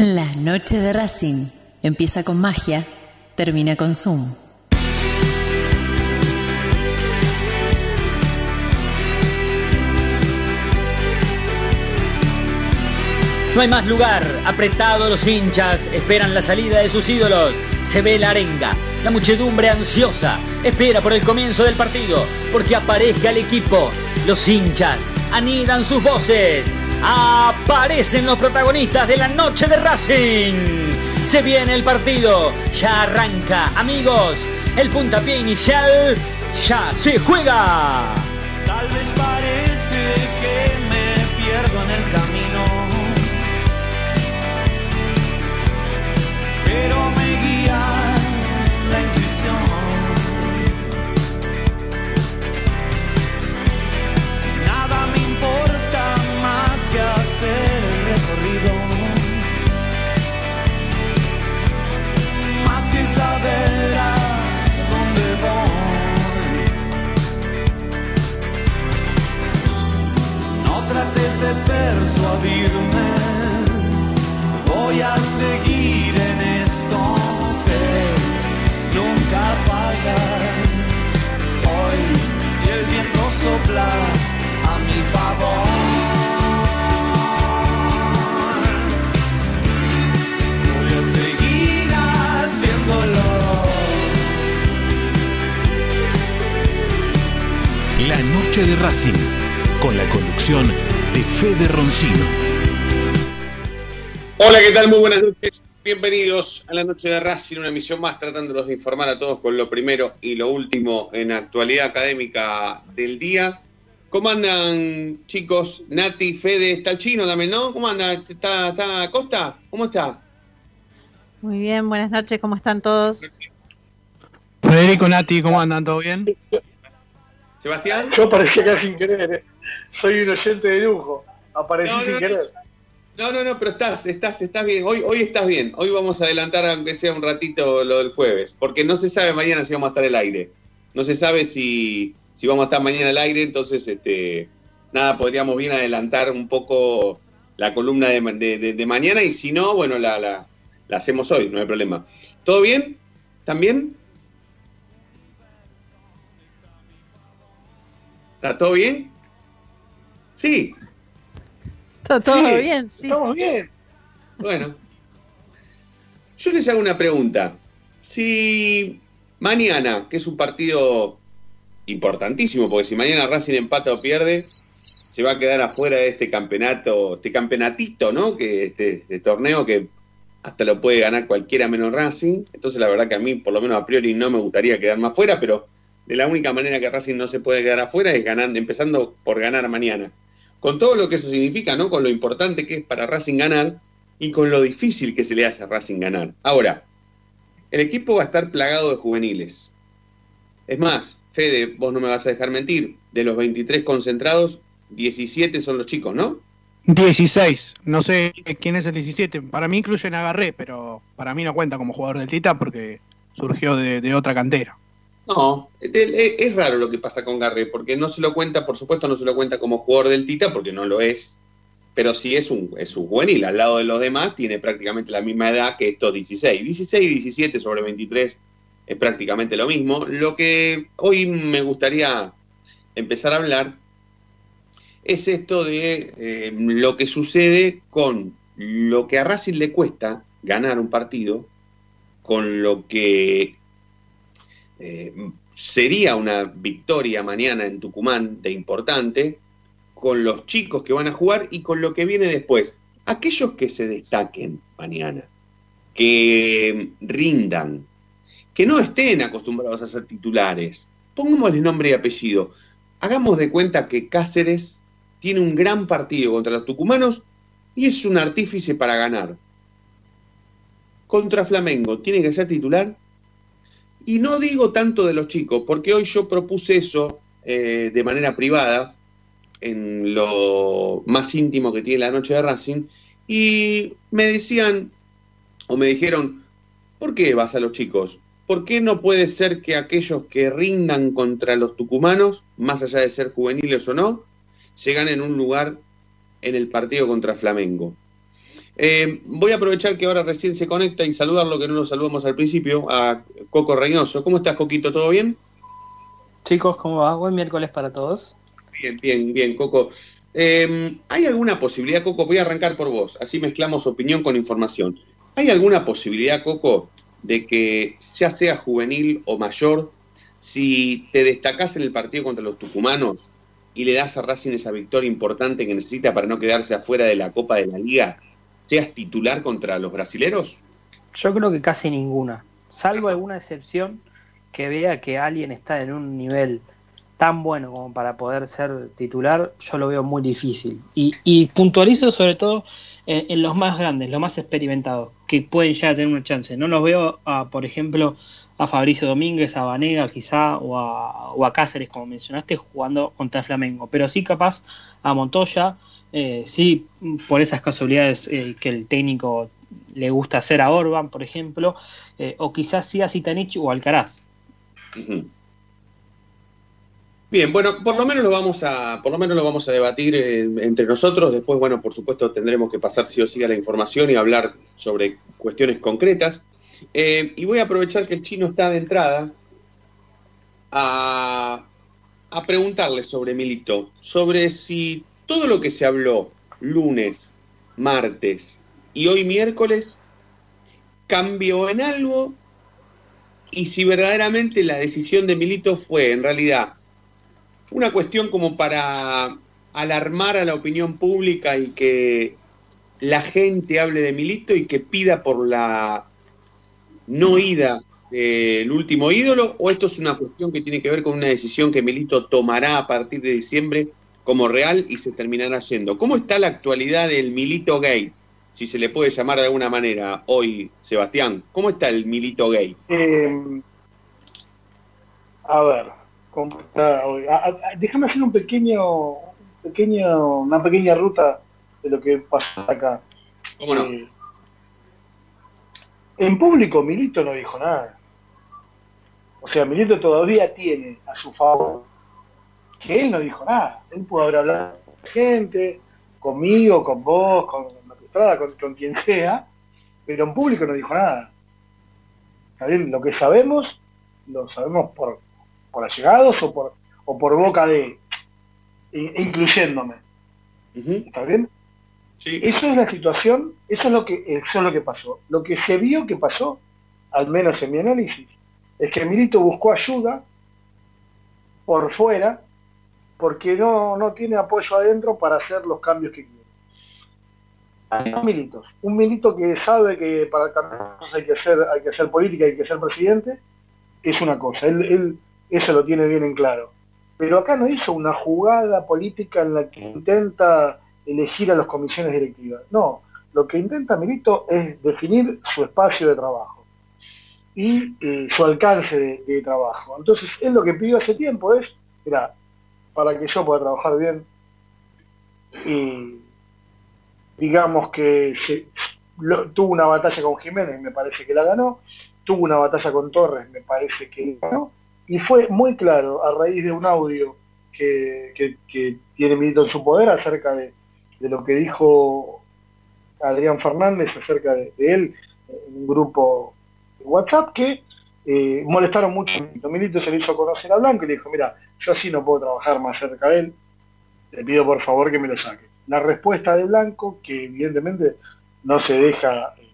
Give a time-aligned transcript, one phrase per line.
[0.00, 1.46] La noche de Racing
[1.82, 2.84] empieza con magia,
[3.34, 4.32] termina con Zoom.
[13.56, 17.54] No hay más lugar, apretado los hinchas, esperan la salida de sus ídolos.
[17.82, 23.30] Se ve la arenga, la muchedumbre ansiosa, espera por el comienzo del partido, porque aparezca
[23.30, 23.90] el equipo.
[24.28, 24.98] Los hinchas
[25.32, 26.70] anidan sus voces.
[27.02, 30.92] Aparecen los protagonistas de la noche de Racing.
[31.24, 34.46] Se viene el partido, ya arranca, amigos.
[34.76, 36.14] El puntapié inicial
[36.66, 38.14] ya se juega.
[71.40, 73.10] De persuadirme,
[74.66, 76.98] voy a seguir en esto,
[77.64, 77.86] sé,
[78.92, 80.40] nunca fallar.
[81.64, 82.00] Hoy
[82.64, 83.88] y el viento sopla
[84.64, 85.68] a mi favor.
[90.74, 93.28] Voy a seguir haciéndolo.
[98.08, 99.20] La noche de Racing,
[99.80, 100.87] con la conducción
[101.18, 102.24] de Fede Roncino.
[104.38, 104.86] Hola, ¿qué tal?
[104.86, 105.64] Muy buenas noches.
[105.82, 109.56] Bienvenidos a la noche de Racing, una emisión más tratándolos de informar a todos con
[109.56, 113.60] lo primero y lo último en actualidad académica del día.
[114.10, 115.86] ¿Cómo andan, chicos?
[115.88, 117.72] Nati, Fede, está el chino también, ¿no?
[117.72, 118.12] ¿Cómo anda?
[118.12, 119.56] ¿Está, está Costa?
[119.70, 120.20] ¿Cómo está?
[121.42, 123.22] Muy bien, buenas noches, ¿cómo están todos?
[124.62, 125.84] Federico Nati, ¿cómo andan?
[125.84, 126.36] ¿Todo bien?
[127.58, 128.08] ¿Sebastián?
[128.16, 129.47] Yo aparecí acá sin querer.
[130.00, 131.24] Soy un oyente de lujo.
[131.54, 132.40] Aparecí No, sin no, querer.
[133.18, 134.84] No, no, no, pero estás, estás, estás bien.
[134.86, 135.72] Hoy, hoy estás bien.
[135.76, 138.54] Hoy vamos a adelantar, aunque sea un ratito, lo del jueves.
[138.58, 140.50] Porque no se sabe mañana si vamos a estar al aire.
[140.94, 143.42] No se sabe si, si vamos a estar mañana al aire.
[143.42, 144.48] Entonces, este,
[144.92, 147.20] nada, podríamos bien adelantar un poco
[147.56, 149.22] la columna de, de- de- de mañana.
[149.24, 150.46] Y si no, bueno, la, la,
[150.86, 152.06] la hacemos hoy, no hay problema.
[152.44, 152.96] ¿Todo bien?
[153.44, 153.96] ¿También?
[158.36, 159.10] ¿Está todo bien?
[160.38, 160.72] Sí.
[162.02, 162.90] ¿Está todo Sí, bien?
[162.90, 163.06] Sí.
[163.06, 163.68] Estamos bien.
[164.38, 164.74] Bueno.
[166.38, 167.56] Yo les hago una pregunta.
[168.02, 169.00] Si
[169.40, 171.18] mañana, que es un partido
[171.86, 174.44] importantísimo, porque si mañana Racing empata o pierde,
[175.10, 178.36] se va a quedar afuera de este campeonato, este campeonatito, ¿no?
[178.36, 179.88] Que este, este torneo que
[180.44, 182.44] hasta lo puede ganar cualquiera menos Racing.
[182.52, 185.08] Entonces la verdad que a mí, por lo menos a priori, no me gustaría quedarme
[185.08, 185.66] afuera, pero
[186.06, 189.40] de la única manera que Racing no se puede quedar afuera es ganando, empezando por
[189.40, 190.12] ganar mañana.
[190.60, 191.90] Con todo lo que eso significa, ¿no?
[191.90, 193.80] Con lo importante que es para Racing ganar
[194.18, 196.34] y con lo difícil que se le hace a Racing ganar.
[196.42, 196.84] Ahora,
[197.70, 199.70] el equipo va a estar plagado de juveniles.
[200.66, 204.60] Es más, Fede, vos no me vas a dejar mentir, de los 23 concentrados,
[204.90, 206.40] 17 son los chicos, ¿no?
[206.84, 207.74] 16.
[207.84, 209.42] No sé quién es el 17.
[209.42, 213.00] Para mí incluyen a pero para mí no cuenta como jugador del Tita porque
[213.34, 214.78] surgió de otra cantera.
[215.28, 219.08] No, es, raro lo que pasa con Garré, porque no se lo cuenta, por supuesto,
[219.08, 221.38] no se lo cuenta como jugador del Tita, porque no lo es,
[221.94, 225.50] pero sí es un, es un al lado de los demás tiene prácticamente la misma
[225.50, 226.64] edad que estos 16.
[226.64, 228.38] 16 y 17 sobre 23
[228.86, 230.06] es prácticamente lo mismo.
[230.06, 232.32] Lo que hoy me gustaría
[232.94, 233.78] empezar a hablar
[235.04, 240.78] es esto de eh, lo que sucede con lo que a Racing le cuesta ganar
[240.78, 241.46] un partido,
[242.22, 243.57] con lo que
[244.78, 245.12] eh,
[245.54, 249.38] sería una victoria mañana en Tucumán de importante,
[249.94, 252.78] con los chicos que van a jugar y con lo que viene después.
[253.06, 255.24] Aquellos que se destaquen mañana,
[255.94, 257.86] que rindan,
[258.54, 262.52] que no estén acostumbrados a ser titulares, pongámosle nombre y apellido.
[263.00, 264.80] Hagamos de cuenta que Cáceres
[265.20, 267.22] tiene un gran partido contra los tucumanos
[267.74, 269.36] y es un artífice para ganar.
[271.08, 272.96] Contra Flamengo, ¿tiene que ser titular?
[274.08, 278.34] Y no digo tanto de los chicos, porque hoy yo propuse eso eh, de manera
[278.36, 278.96] privada,
[279.60, 282.84] en lo más íntimo que tiene la noche de Racing,
[283.26, 284.92] y me decían,
[285.66, 286.42] o me dijeron,
[286.98, 288.18] ¿por qué vas a los chicos?
[288.46, 293.10] ¿Por qué no puede ser que aquellos que rindan contra los tucumanos, más allá de
[293.10, 294.24] ser juveniles o no,
[294.74, 295.78] se ganen un lugar
[296.40, 297.94] en el partido contra Flamengo?
[298.80, 302.24] Eh, voy a aprovechar que ahora recién se conecta y saludarlo, que no lo saludamos
[302.24, 304.22] al principio, a Coco Reynoso.
[304.22, 304.92] ¿Cómo estás, Coquito?
[304.92, 305.36] ¿Todo bien?
[306.44, 307.16] Chicos, ¿cómo va?
[307.16, 308.36] Buen miércoles para todos.
[308.80, 309.90] Bien, bien, bien, Coco.
[310.32, 312.24] Eh, ¿Hay alguna posibilidad, Coco?
[312.24, 314.98] Voy a arrancar por vos, así mezclamos opinión con información.
[315.34, 316.88] ¿Hay alguna posibilidad, Coco,
[317.24, 319.90] de que ya sea juvenil o mayor,
[320.38, 323.18] si te destacás en el partido contra los tucumanos
[323.74, 327.16] y le das a Racing esa victoria importante que necesita para no quedarse afuera de
[327.16, 328.20] la Copa de la Liga,
[328.68, 330.60] seas titular contra los brasileros?
[331.14, 334.00] Yo creo que casi ninguna, salvo alguna excepción
[334.52, 336.60] que vea que alguien está en un nivel
[337.18, 340.80] tan bueno como para poder ser titular, yo lo veo muy difícil.
[340.94, 342.64] Y, puntualizo sobre todo
[343.06, 346.56] en, en, los más grandes, los más experimentados, que pueden ya tener una chance.
[346.56, 348.16] No los veo, a, por ejemplo,
[348.56, 353.42] a Fabricio Domínguez, a Vanega quizá, o a, o a Cáceres, como mencionaste, jugando contra
[353.42, 353.88] Flamengo.
[353.88, 354.62] Pero sí capaz
[355.02, 355.76] a Montoya,
[356.12, 356.86] eh, sí
[357.28, 359.50] por esas casualidades eh, que el técnico
[359.94, 361.74] le gusta hacer a Orban, por ejemplo,
[362.18, 364.22] eh, o quizás sí a Zitanich o Alcaraz.
[367.30, 370.14] Bien, bueno, por lo menos lo vamos a, por lo menos lo vamos a debatir
[370.14, 371.32] eh, entre nosotros.
[371.32, 374.54] Después, bueno, por supuesto, tendremos que pasar sí o sí a la información y hablar
[374.76, 376.46] sobre cuestiones concretas.
[376.92, 379.32] Y voy a aprovechar que el chino está de entrada
[380.70, 381.66] a,
[382.30, 387.26] a preguntarle sobre Milito, sobre si todo lo que se habló lunes,
[387.76, 388.62] martes
[388.94, 389.94] y hoy miércoles
[391.06, 392.34] cambió en algo
[393.52, 396.72] y si verdaderamente la decisión de Milito fue en realidad
[397.70, 399.38] una cuestión como para
[399.74, 402.34] alarmar a la opinión pública y que
[403.00, 406.08] la gente hable de Milito y que pida por la
[407.06, 411.18] no ida del último ídolo, o esto es una cuestión que tiene que ver con
[411.18, 413.88] una decisión que Milito tomará a partir de diciembre
[414.28, 415.96] como real y se terminará yendo.
[415.96, 418.12] ¿Cómo está la actualidad del Milito gay?
[418.52, 421.42] Si se le puede llamar de alguna manera hoy, Sebastián.
[421.50, 422.76] ¿Cómo está el Milito gay?
[422.90, 423.62] Eh,
[425.44, 425.86] a ver,
[426.30, 427.26] cómo está hoy.
[427.26, 428.82] A, a, déjame hacer un pequeño,
[429.62, 431.40] pequeño, una pequeña ruta
[431.82, 433.00] de lo que pasa acá.
[433.58, 433.84] ¿Cómo no?
[433.84, 434.08] Eh,
[436.18, 437.98] en público Milito no dijo nada.
[439.40, 441.87] O sea, Milito todavía tiene a su favor
[442.80, 443.82] que él no dijo nada.
[443.90, 445.80] Él pudo haber hablado con gente,
[446.18, 447.66] conmigo, con vos, con
[448.14, 449.46] la con, con quien sea,
[450.06, 451.30] pero en público no dijo nada.
[452.52, 452.90] ¿Está bien?
[452.90, 453.80] Lo que sabemos,
[454.26, 455.20] lo sabemos por,
[455.70, 457.98] por allegados o por, o por boca de,
[458.92, 459.94] incluyéndome.
[460.74, 461.06] Uh -huh.
[461.06, 461.48] ¿Está bien?
[462.16, 462.40] Sí.
[462.42, 465.20] Eso es la situación, eso es lo que eso es lo que pasó.
[465.28, 466.58] Lo que se vio que pasó,
[467.12, 468.28] al menos en mi análisis,
[468.80, 470.24] es que Milito buscó ayuda
[471.64, 472.40] por fuera
[473.18, 476.38] porque no, no tiene apoyo adentro para hacer los cambios que quiere.
[477.90, 478.66] Hay dos militos.
[478.82, 482.56] Un milito que sabe que para cambiar hay que hacer, hay que hacer política, hay
[482.56, 483.38] que ser presidente,
[484.02, 484.66] es una cosa.
[484.66, 485.18] Él, él
[485.50, 486.70] eso lo tiene bien en claro.
[487.16, 492.12] Pero acá no hizo una jugada política en la que intenta elegir a las comisiones
[492.12, 492.62] directivas.
[492.70, 493.00] No,
[493.32, 496.64] lo que intenta Milito es definir su espacio de trabajo
[497.54, 499.96] y eh, su alcance de, de, trabajo.
[499.98, 501.66] Entonces, él lo que pidió hace tiempo es,
[502.04, 502.34] mira,
[502.98, 504.24] para que yo pueda trabajar bien,
[505.64, 506.18] y
[507.36, 508.66] digamos que se,
[509.54, 511.78] tuvo una batalla con Jiménez, me parece que la ganó,
[512.24, 514.72] tuvo una batalla con Torres, me parece que ganó,
[515.06, 517.36] y fue muy claro a raíz de un audio
[517.70, 518.56] que,
[519.14, 520.72] tiene Milito en su poder acerca de,
[521.20, 522.42] de lo que dijo
[523.22, 525.14] Adrián Fernández acerca de, de, él
[525.48, 526.52] en un grupo
[526.98, 527.80] de WhatsApp que
[528.30, 529.70] eh, molestaron mucho a Milito.
[529.70, 532.40] Milito se le hizo conocer a Blanco y le dijo, mira, yo así no puedo
[532.40, 533.54] trabajar más cerca de él,
[534.32, 535.64] le pido por favor que me lo saque.
[535.86, 538.16] La respuesta de Blanco, que evidentemente
[538.64, 539.70] no se deja eh,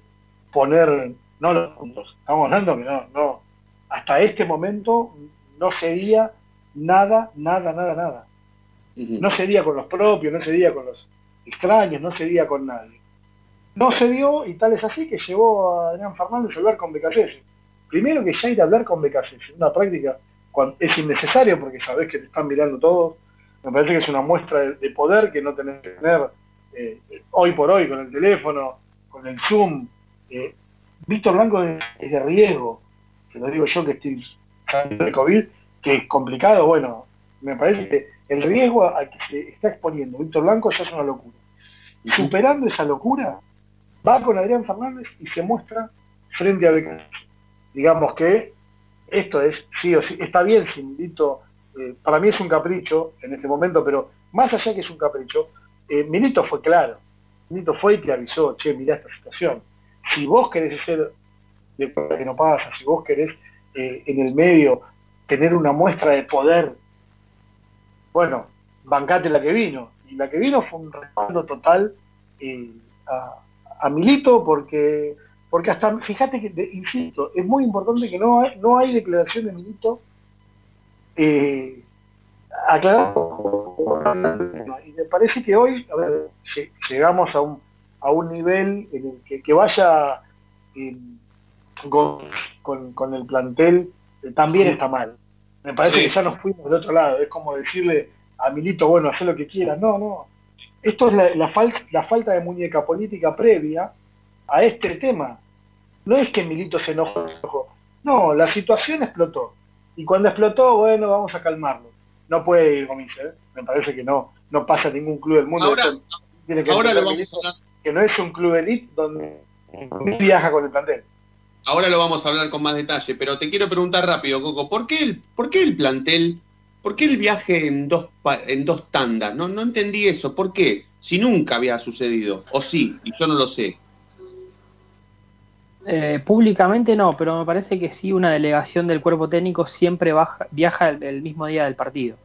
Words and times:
poner, 0.52 1.10
no 1.40 1.52
los 1.52 1.76
puntos, 1.76 2.16
estamos 2.20 2.44
hablando 2.44 2.76
que 2.76 2.84
no, 2.84 3.06
no, 3.12 3.40
hasta 3.88 4.20
este 4.20 4.44
momento 4.44 5.10
no 5.58 5.72
sería 5.80 6.30
nada, 6.76 7.32
nada, 7.34 7.72
nada, 7.72 7.94
nada. 7.96 8.26
No 8.94 9.32
sería 9.32 9.64
con 9.64 9.74
los 9.74 9.86
propios, 9.86 10.32
no 10.32 10.40
sería 10.44 10.72
con 10.72 10.86
los 10.86 11.08
extraños, 11.44 12.00
no 12.00 12.16
sería 12.16 12.46
con 12.46 12.66
nadie. 12.66 13.00
No 13.74 13.90
se 13.90 14.08
dio, 14.08 14.46
y 14.46 14.54
tal 14.54 14.74
es 14.74 14.84
así, 14.84 15.08
que 15.08 15.18
llevó 15.18 15.80
a 15.80 15.90
Adrián 15.90 16.14
Fernández 16.14 16.54
a 16.54 16.60
hablar 16.60 16.76
con 16.76 16.92
BKC. 16.92 17.53
Primero 17.88 18.24
que 18.24 18.32
ya 18.32 18.48
ir 18.48 18.60
a 18.60 18.64
hablar 18.64 18.84
con 18.84 19.00
BKC, 19.00 19.56
una 19.56 19.72
práctica 19.72 20.18
es 20.78 20.98
innecesario 20.98 21.58
porque 21.58 21.80
sabés 21.80 22.10
que 22.10 22.18
te 22.18 22.26
están 22.26 22.46
mirando 22.46 22.78
todos. 22.78 23.16
Me 23.64 23.72
parece 23.72 23.92
que 23.92 23.98
es 23.98 24.08
una 24.08 24.20
muestra 24.20 24.60
de, 24.60 24.74
de 24.74 24.90
poder 24.90 25.32
que 25.32 25.42
no 25.42 25.54
tenés 25.54 25.80
que 25.80 25.90
tener 25.90 26.28
eh, 26.74 27.00
hoy 27.30 27.52
por 27.52 27.70
hoy 27.70 27.88
con 27.88 28.00
el 28.00 28.10
teléfono, 28.10 28.78
con 29.08 29.26
el 29.26 29.38
Zoom. 29.48 29.88
Eh, 30.30 30.54
Víctor 31.06 31.34
Blanco 31.34 31.62
es, 31.62 31.82
es, 31.98 32.10
de 32.10 32.20
riesgo, 32.20 32.80
te 33.32 33.38
lo 33.38 33.46
digo 33.48 33.66
yo 33.66 33.84
que 33.84 33.92
estoy 33.92 34.24
de 34.90 35.12
COVID, 35.12 35.44
que 35.82 35.94
es 35.96 36.06
complicado, 36.08 36.66
bueno, 36.66 37.06
me 37.42 37.54
parece 37.56 37.88
que 37.88 38.08
el 38.28 38.42
riesgo 38.42 38.88
al 38.88 39.10
que 39.10 39.18
se 39.28 39.48
está 39.50 39.68
exponiendo 39.68 40.18
Víctor 40.18 40.42
Blanco 40.42 40.70
ya 40.70 40.84
es 40.84 40.92
una 40.92 41.02
locura. 41.02 41.36
Y 42.02 42.10
superando 42.10 42.66
esa 42.66 42.84
locura, 42.84 43.38
va 44.06 44.22
con 44.22 44.38
Adrián 44.38 44.64
Fernández 44.64 45.06
y 45.20 45.26
se 45.28 45.42
muestra 45.42 45.90
frente 46.36 46.66
a 46.66 46.70
Becas. 46.70 47.02
Digamos 47.74 48.14
que 48.14 48.54
esto 49.08 49.42
es, 49.42 49.56
sí 49.82 49.94
o 49.94 50.02
sí, 50.02 50.16
está 50.20 50.42
bien 50.42 50.66
si 50.74 50.82
Milito, 50.82 51.42
eh, 51.78 51.94
para 52.02 52.20
mí 52.20 52.28
es 52.28 52.40
un 52.40 52.48
capricho 52.48 53.12
en 53.20 53.34
este 53.34 53.48
momento, 53.48 53.84
pero 53.84 54.10
más 54.32 54.52
allá 54.52 54.74
que 54.74 54.80
es 54.80 54.90
un 54.90 54.98
capricho, 54.98 55.48
eh, 55.88 56.04
Milito 56.04 56.44
fue 56.44 56.60
claro. 56.60 56.98
Milito 57.50 57.74
fue 57.74 57.94
y 57.94 57.98
te 57.98 58.12
avisó, 58.12 58.56
che, 58.56 58.74
mirá 58.74 58.96
esta 58.96 59.08
situación. 59.16 59.62
Si 60.14 60.24
vos 60.26 60.50
querés 60.50 60.82
ser 60.84 61.12
de 61.76 61.90
que 61.90 62.24
no 62.24 62.36
pasa, 62.36 62.70
si 62.78 62.84
vos 62.84 63.04
querés 63.04 63.30
eh, 63.74 64.02
en 64.06 64.26
el 64.26 64.34
medio 64.34 64.82
tener 65.26 65.54
una 65.54 65.72
muestra 65.72 66.12
de 66.12 66.22
poder, 66.22 66.72
bueno, 68.12 68.46
bancate 68.84 69.28
la 69.28 69.42
que 69.42 69.52
vino. 69.52 69.90
Y 70.08 70.14
la 70.14 70.30
que 70.30 70.38
vino 70.38 70.62
fue 70.62 70.78
un 70.78 70.92
respaldo 70.92 71.44
total 71.44 71.94
a 73.80 73.88
Milito 73.88 74.44
porque 74.44 75.16
porque 75.54 75.70
hasta, 75.70 75.96
fíjate 76.00 76.40
que, 76.40 76.70
insisto, 76.72 77.30
es 77.32 77.46
muy 77.46 77.62
importante 77.62 78.10
que 78.10 78.18
no 78.18 78.40
hay, 78.40 78.58
no 78.58 78.76
hay 78.76 78.92
declaración 78.92 79.44
de 79.44 79.52
Milito 79.52 80.00
eh, 81.14 81.80
aclarado. 82.68 84.02
Y 84.84 84.90
me 84.92 85.04
parece 85.04 85.44
que 85.44 85.54
hoy, 85.54 85.86
a 85.92 85.96
ver, 85.96 86.28
lle- 86.56 86.70
llegamos 86.90 87.32
a 87.36 87.40
un, 87.40 87.60
a 88.00 88.10
un 88.10 88.32
nivel 88.32 88.88
en 88.92 89.06
el 89.06 89.20
que, 89.24 89.42
que 89.42 89.52
vaya 89.52 90.22
eh, 90.74 90.96
con, 91.88 92.18
con- 92.62 92.92
con 92.92 93.14
el 93.14 93.24
plantel 93.24 93.92
eh, 94.24 94.32
también 94.32 94.66
está 94.66 94.88
mal. 94.88 95.16
Me 95.62 95.72
parece 95.72 95.98
Sí. 95.98 96.08
que 96.08 96.14
ya 96.16 96.22
nos 96.22 96.40
fuimos 96.40 96.64
del 96.64 96.74
otro 96.74 96.90
lado. 96.90 97.18
Es 97.20 97.28
como 97.28 97.54
decirle 97.56 98.10
a 98.38 98.50
Milito, 98.50 98.88
bueno, 98.88 99.08
haz 99.10 99.20
lo 99.20 99.36
que 99.36 99.46
quieras. 99.46 99.78
No, 99.78 99.98
no. 99.98 100.26
Esto 100.82 101.10
es 101.10 101.14
la, 101.14 101.32
la, 101.36 101.52
fal- 101.54 101.86
la 101.92 102.02
falta 102.08 102.32
de 102.32 102.40
muñeca 102.40 102.84
política 102.84 103.36
previa 103.36 103.92
a 104.48 104.64
este 104.64 104.96
tema. 104.96 105.38
No 106.04 106.16
es 106.16 106.30
que 106.30 106.44
Milito 106.44 106.78
se 106.80 106.92
enojó. 106.92 107.68
No, 108.02 108.34
la 108.34 108.52
situación 108.52 109.02
explotó. 109.02 109.54
Y 109.96 110.04
cuando 110.04 110.28
explotó, 110.28 110.76
bueno, 110.76 111.08
vamos 111.08 111.34
a 111.34 111.42
calmarlo. 111.42 111.90
No 112.28 112.44
puede 112.44 112.78
ir 112.78 112.86
Gomis, 112.86 113.12
¿eh? 113.22 113.32
Me 113.54 113.62
parece 113.62 113.94
que 113.94 114.02
no, 114.02 114.32
no 114.50 114.66
pasa 114.66 114.88
en 114.88 114.94
ningún 114.94 115.18
club 115.18 115.36
del 115.36 115.46
mundo. 115.46 115.66
Ahora, 115.66 115.84
Esto 115.84 116.18
tiene 116.46 116.64
que 116.64 116.70
ahora 116.70 116.90
entender 116.90 117.04
lo 117.04 117.10
vamos 117.10 117.32
a 117.46 117.64
que 117.82 117.92
no 117.92 118.00
es 118.00 118.18
un 118.18 118.32
club 118.32 118.54
elite 118.54 118.88
donde 118.96 119.40
viaja 120.18 120.50
con 120.50 120.64
el 120.64 120.70
plantel. 120.70 121.04
Ahora 121.66 121.88
lo 121.88 121.98
vamos 121.98 122.24
a 122.24 122.30
hablar 122.30 122.50
con 122.50 122.62
más 122.62 122.74
detalle, 122.74 123.14
pero 123.14 123.38
te 123.38 123.48
quiero 123.48 123.68
preguntar 123.68 124.06
rápido, 124.06 124.40
Coco, 124.42 124.68
¿por 124.68 124.86
qué 124.86 125.02
el, 125.02 125.22
por 125.34 125.50
qué 125.50 125.62
el 125.62 125.76
plantel, 125.76 126.40
por 126.82 126.96
qué 126.96 127.04
el 127.06 127.16
viaje 127.16 127.66
en 127.66 127.88
dos, 127.88 128.08
en 128.46 128.64
dos 128.64 128.90
tandas? 128.90 129.34
No, 129.34 129.48
no 129.48 129.62
entendí 129.62 130.06
eso, 130.06 130.34
¿por 130.34 130.52
qué? 130.52 130.86
Si 130.98 131.18
nunca 131.18 131.56
había 131.56 131.78
sucedido, 131.78 132.44
o 132.52 132.60
sí, 132.60 132.98
y 133.04 133.12
yo 133.18 133.26
no 133.26 133.34
lo 133.34 133.48
sé. 133.48 133.78
Eh, 135.86 136.20
públicamente 136.24 136.96
no, 136.96 137.16
pero 137.16 137.38
me 137.38 137.44
parece 137.44 137.78
que 137.78 137.90
sí 137.90 138.12
una 138.12 138.30
delegación 138.32 138.86
del 138.86 139.00
cuerpo 139.00 139.28
técnico 139.28 139.66
siempre 139.66 140.12
baja- 140.12 140.46
viaja 140.50 140.88
el, 140.88 141.02
el 141.02 141.22
mismo 141.22 141.46
día 141.46 141.64
del 141.64 141.74
partido. 141.74 142.16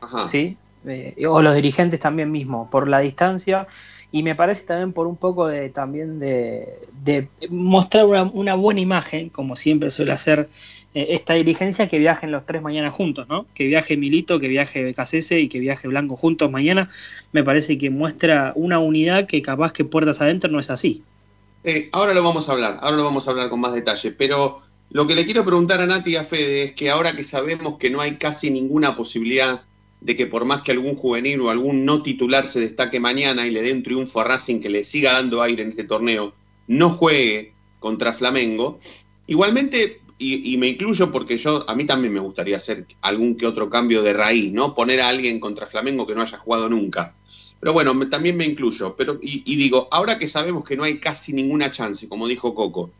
Ajá. 0.00 0.26
¿sí? 0.26 0.56
Eh, 0.86 1.14
o 1.28 1.42
los 1.42 1.54
dirigentes 1.54 2.00
también 2.00 2.30
mismo, 2.30 2.68
por 2.70 2.88
la 2.88 2.98
distancia 3.00 3.66
y 4.10 4.22
me 4.22 4.34
parece 4.34 4.64
también 4.64 4.92
por 4.92 5.06
un 5.06 5.16
poco 5.16 5.46
de 5.46 5.70
también 5.70 6.18
de, 6.18 6.80
de 7.04 7.28
mostrar 7.50 8.04
una, 8.06 8.24
una 8.24 8.54
buena 8.54 8.80
imagen, 8.80 9.30
como 9.30 9.56
siempre 9.56 9.90
suele 9.90 10.12
hacer 10.12 10.48
eh, 10.94 11.06
esta 11.10 11.34
dirigencia, 11.34 11.88
que 11.88 11.98
viajen 11.98 12.32
los 12.32 12.44
tres 12.44 12.60
mañana 12.62 12.90
juntos, 12.90 13.26
¿no? 13.28 13.46
Que 13.54 13.66
viaje 13.66 13.96
Milito, 13.96 14.40
que 14.40 14.48
viaje 14.48 14.82
Becasese 14.82 15.40
y 15.40 15.48
que 15.48 15.60
viaje 15.60 15.88
Blanco 15.88 16.16
juntos 16.16 16.50
mañana, 16.50 16.90
me 17.32 17.44
parece 17.44 17.78
que 17.78 17.90
muestra 17.90 18.52
una 18.56 18.78
unidad 18.80 19.26
que 19.26 19.40
capaz 19.40 19.72
que 19.72 19.84
puertas 19.84 20.20
adentro 20.20 20.50
no 20.50 20.58
es 20.60 20.68
así. 20.70 21.02
Eh, 21.64 21.88
ahora 21.92 22.12
lo 22.12 22.24
vamos 22.24 22.48
a 22.48 22.52
hablar, 22.52 22.78
ahora 22.82 22.96
lo 22.96 23.04
vamos 23.04 23.28
a 23.28 23.30
hablar 23.30 23.48
con 23.48 23.60
más 23.60 23.72
detalle, 23.72 24.10
pero 24.10 24.62
lo 24.90 25.06
que 25.06 25.14
le 25.14 25.24
quiero 25.24 25.44
preguntar 25.44 25.80
a 25.80 25.86
Nati 25.86 26.10
y 26.10 26.16
a 26.16 26.24
Fede 26.24 26.64
es 26.64 26.72
que 26.72 26.90
ahora 26.90 27.14
que 27.14 27.22
sabemos 27.22 27.76
que 27.78 27.88
no 27.88 28.00
hay 28.00 28.16
casi 28.16 28.50
ninguna 28.50 28.96
posibilidad 28.96 29.62
de 30.00 30.16
que 30.16 30.26
por 30.26 30.44
más 30.44 30.62
que 30.62 30.72
algún 30.72 30.96
juvenil 30.96 31.40
o 31.40 31.50
algún 31.50 31.84
no 31.84 32.02
titular 32.02 32.48
se 32.48 32.58
destaque 32.58 32.98
mañana 32.98 33.46
y 33.46 33.52
le 33.52 33.62
dé 33.62 33.72
un 33.72 33.84
triunfo 33.84 34.20
a 34.20 34.24
Racing 34.24 34.60
que 34.60 34.70
le 34.70 34.82
siga 34.82 35.12
dando 35.12 35.40
aire 35.40 35.62
en 35.62 35.68
este 35.68 35.84
torneo, 35.84 36.34
no 36.66 36.90
juegue 36.90 37.54
contra 37.78 38.12
Flamengo, 38.12 38.80
igualmente, 39.28 40.00
y, 40.18 40.52
y 40.52 40.58
me 40.58 40.68
incluyo 40.68 41.12
porque 41.12 41.38
yo, 41.38 41.64
a 41.68 41.74
mí 41.76 41.84
también 41.84 42.12
me 42.12 42.20
gustaría 42.20 42.56
hacer 42.56 42.86
algún 43.02 43.36
que 43.36 43.46
otro 43.46 43.70
cambio 43.70 44.02
de 44.02 44.12
raíz, 44.12 44.52
¿no? 44.52 44.74
Poner 44.74 45.00
a 45.00 45.08
alguien 45.08 45.38
contra 45.38 45.66
Flamengo 45.66 46.06
que 46.06 46.14
no 46.14 46.22
haya 46.22 46.38
jugado 46.38 46.68
nunca. 46.68 47.14
Pero 47.62 47.72
bueno, 47.72 47.94
me- 47.94 48.06
también 48.06 48.36
me 48.36 48.44
incluyo. 48.44 48.96
Pero, 48.96 49.18
y, 49.22 49.44
y 49.46 49.56
digo, 49.56 49.88
ahora 49.92 50.18
que 50.18 50.28
sabemos 50.28 50.64
que 50.64 50.76
no 50.76 50.84
hay 50.84 50.98
casi 51.00 51.32
ninguna 51.32 51.70
chance, 51.70 52.08
como 52.10 52.26
dijo 52.28 52.54
Coco, 52.54 52.90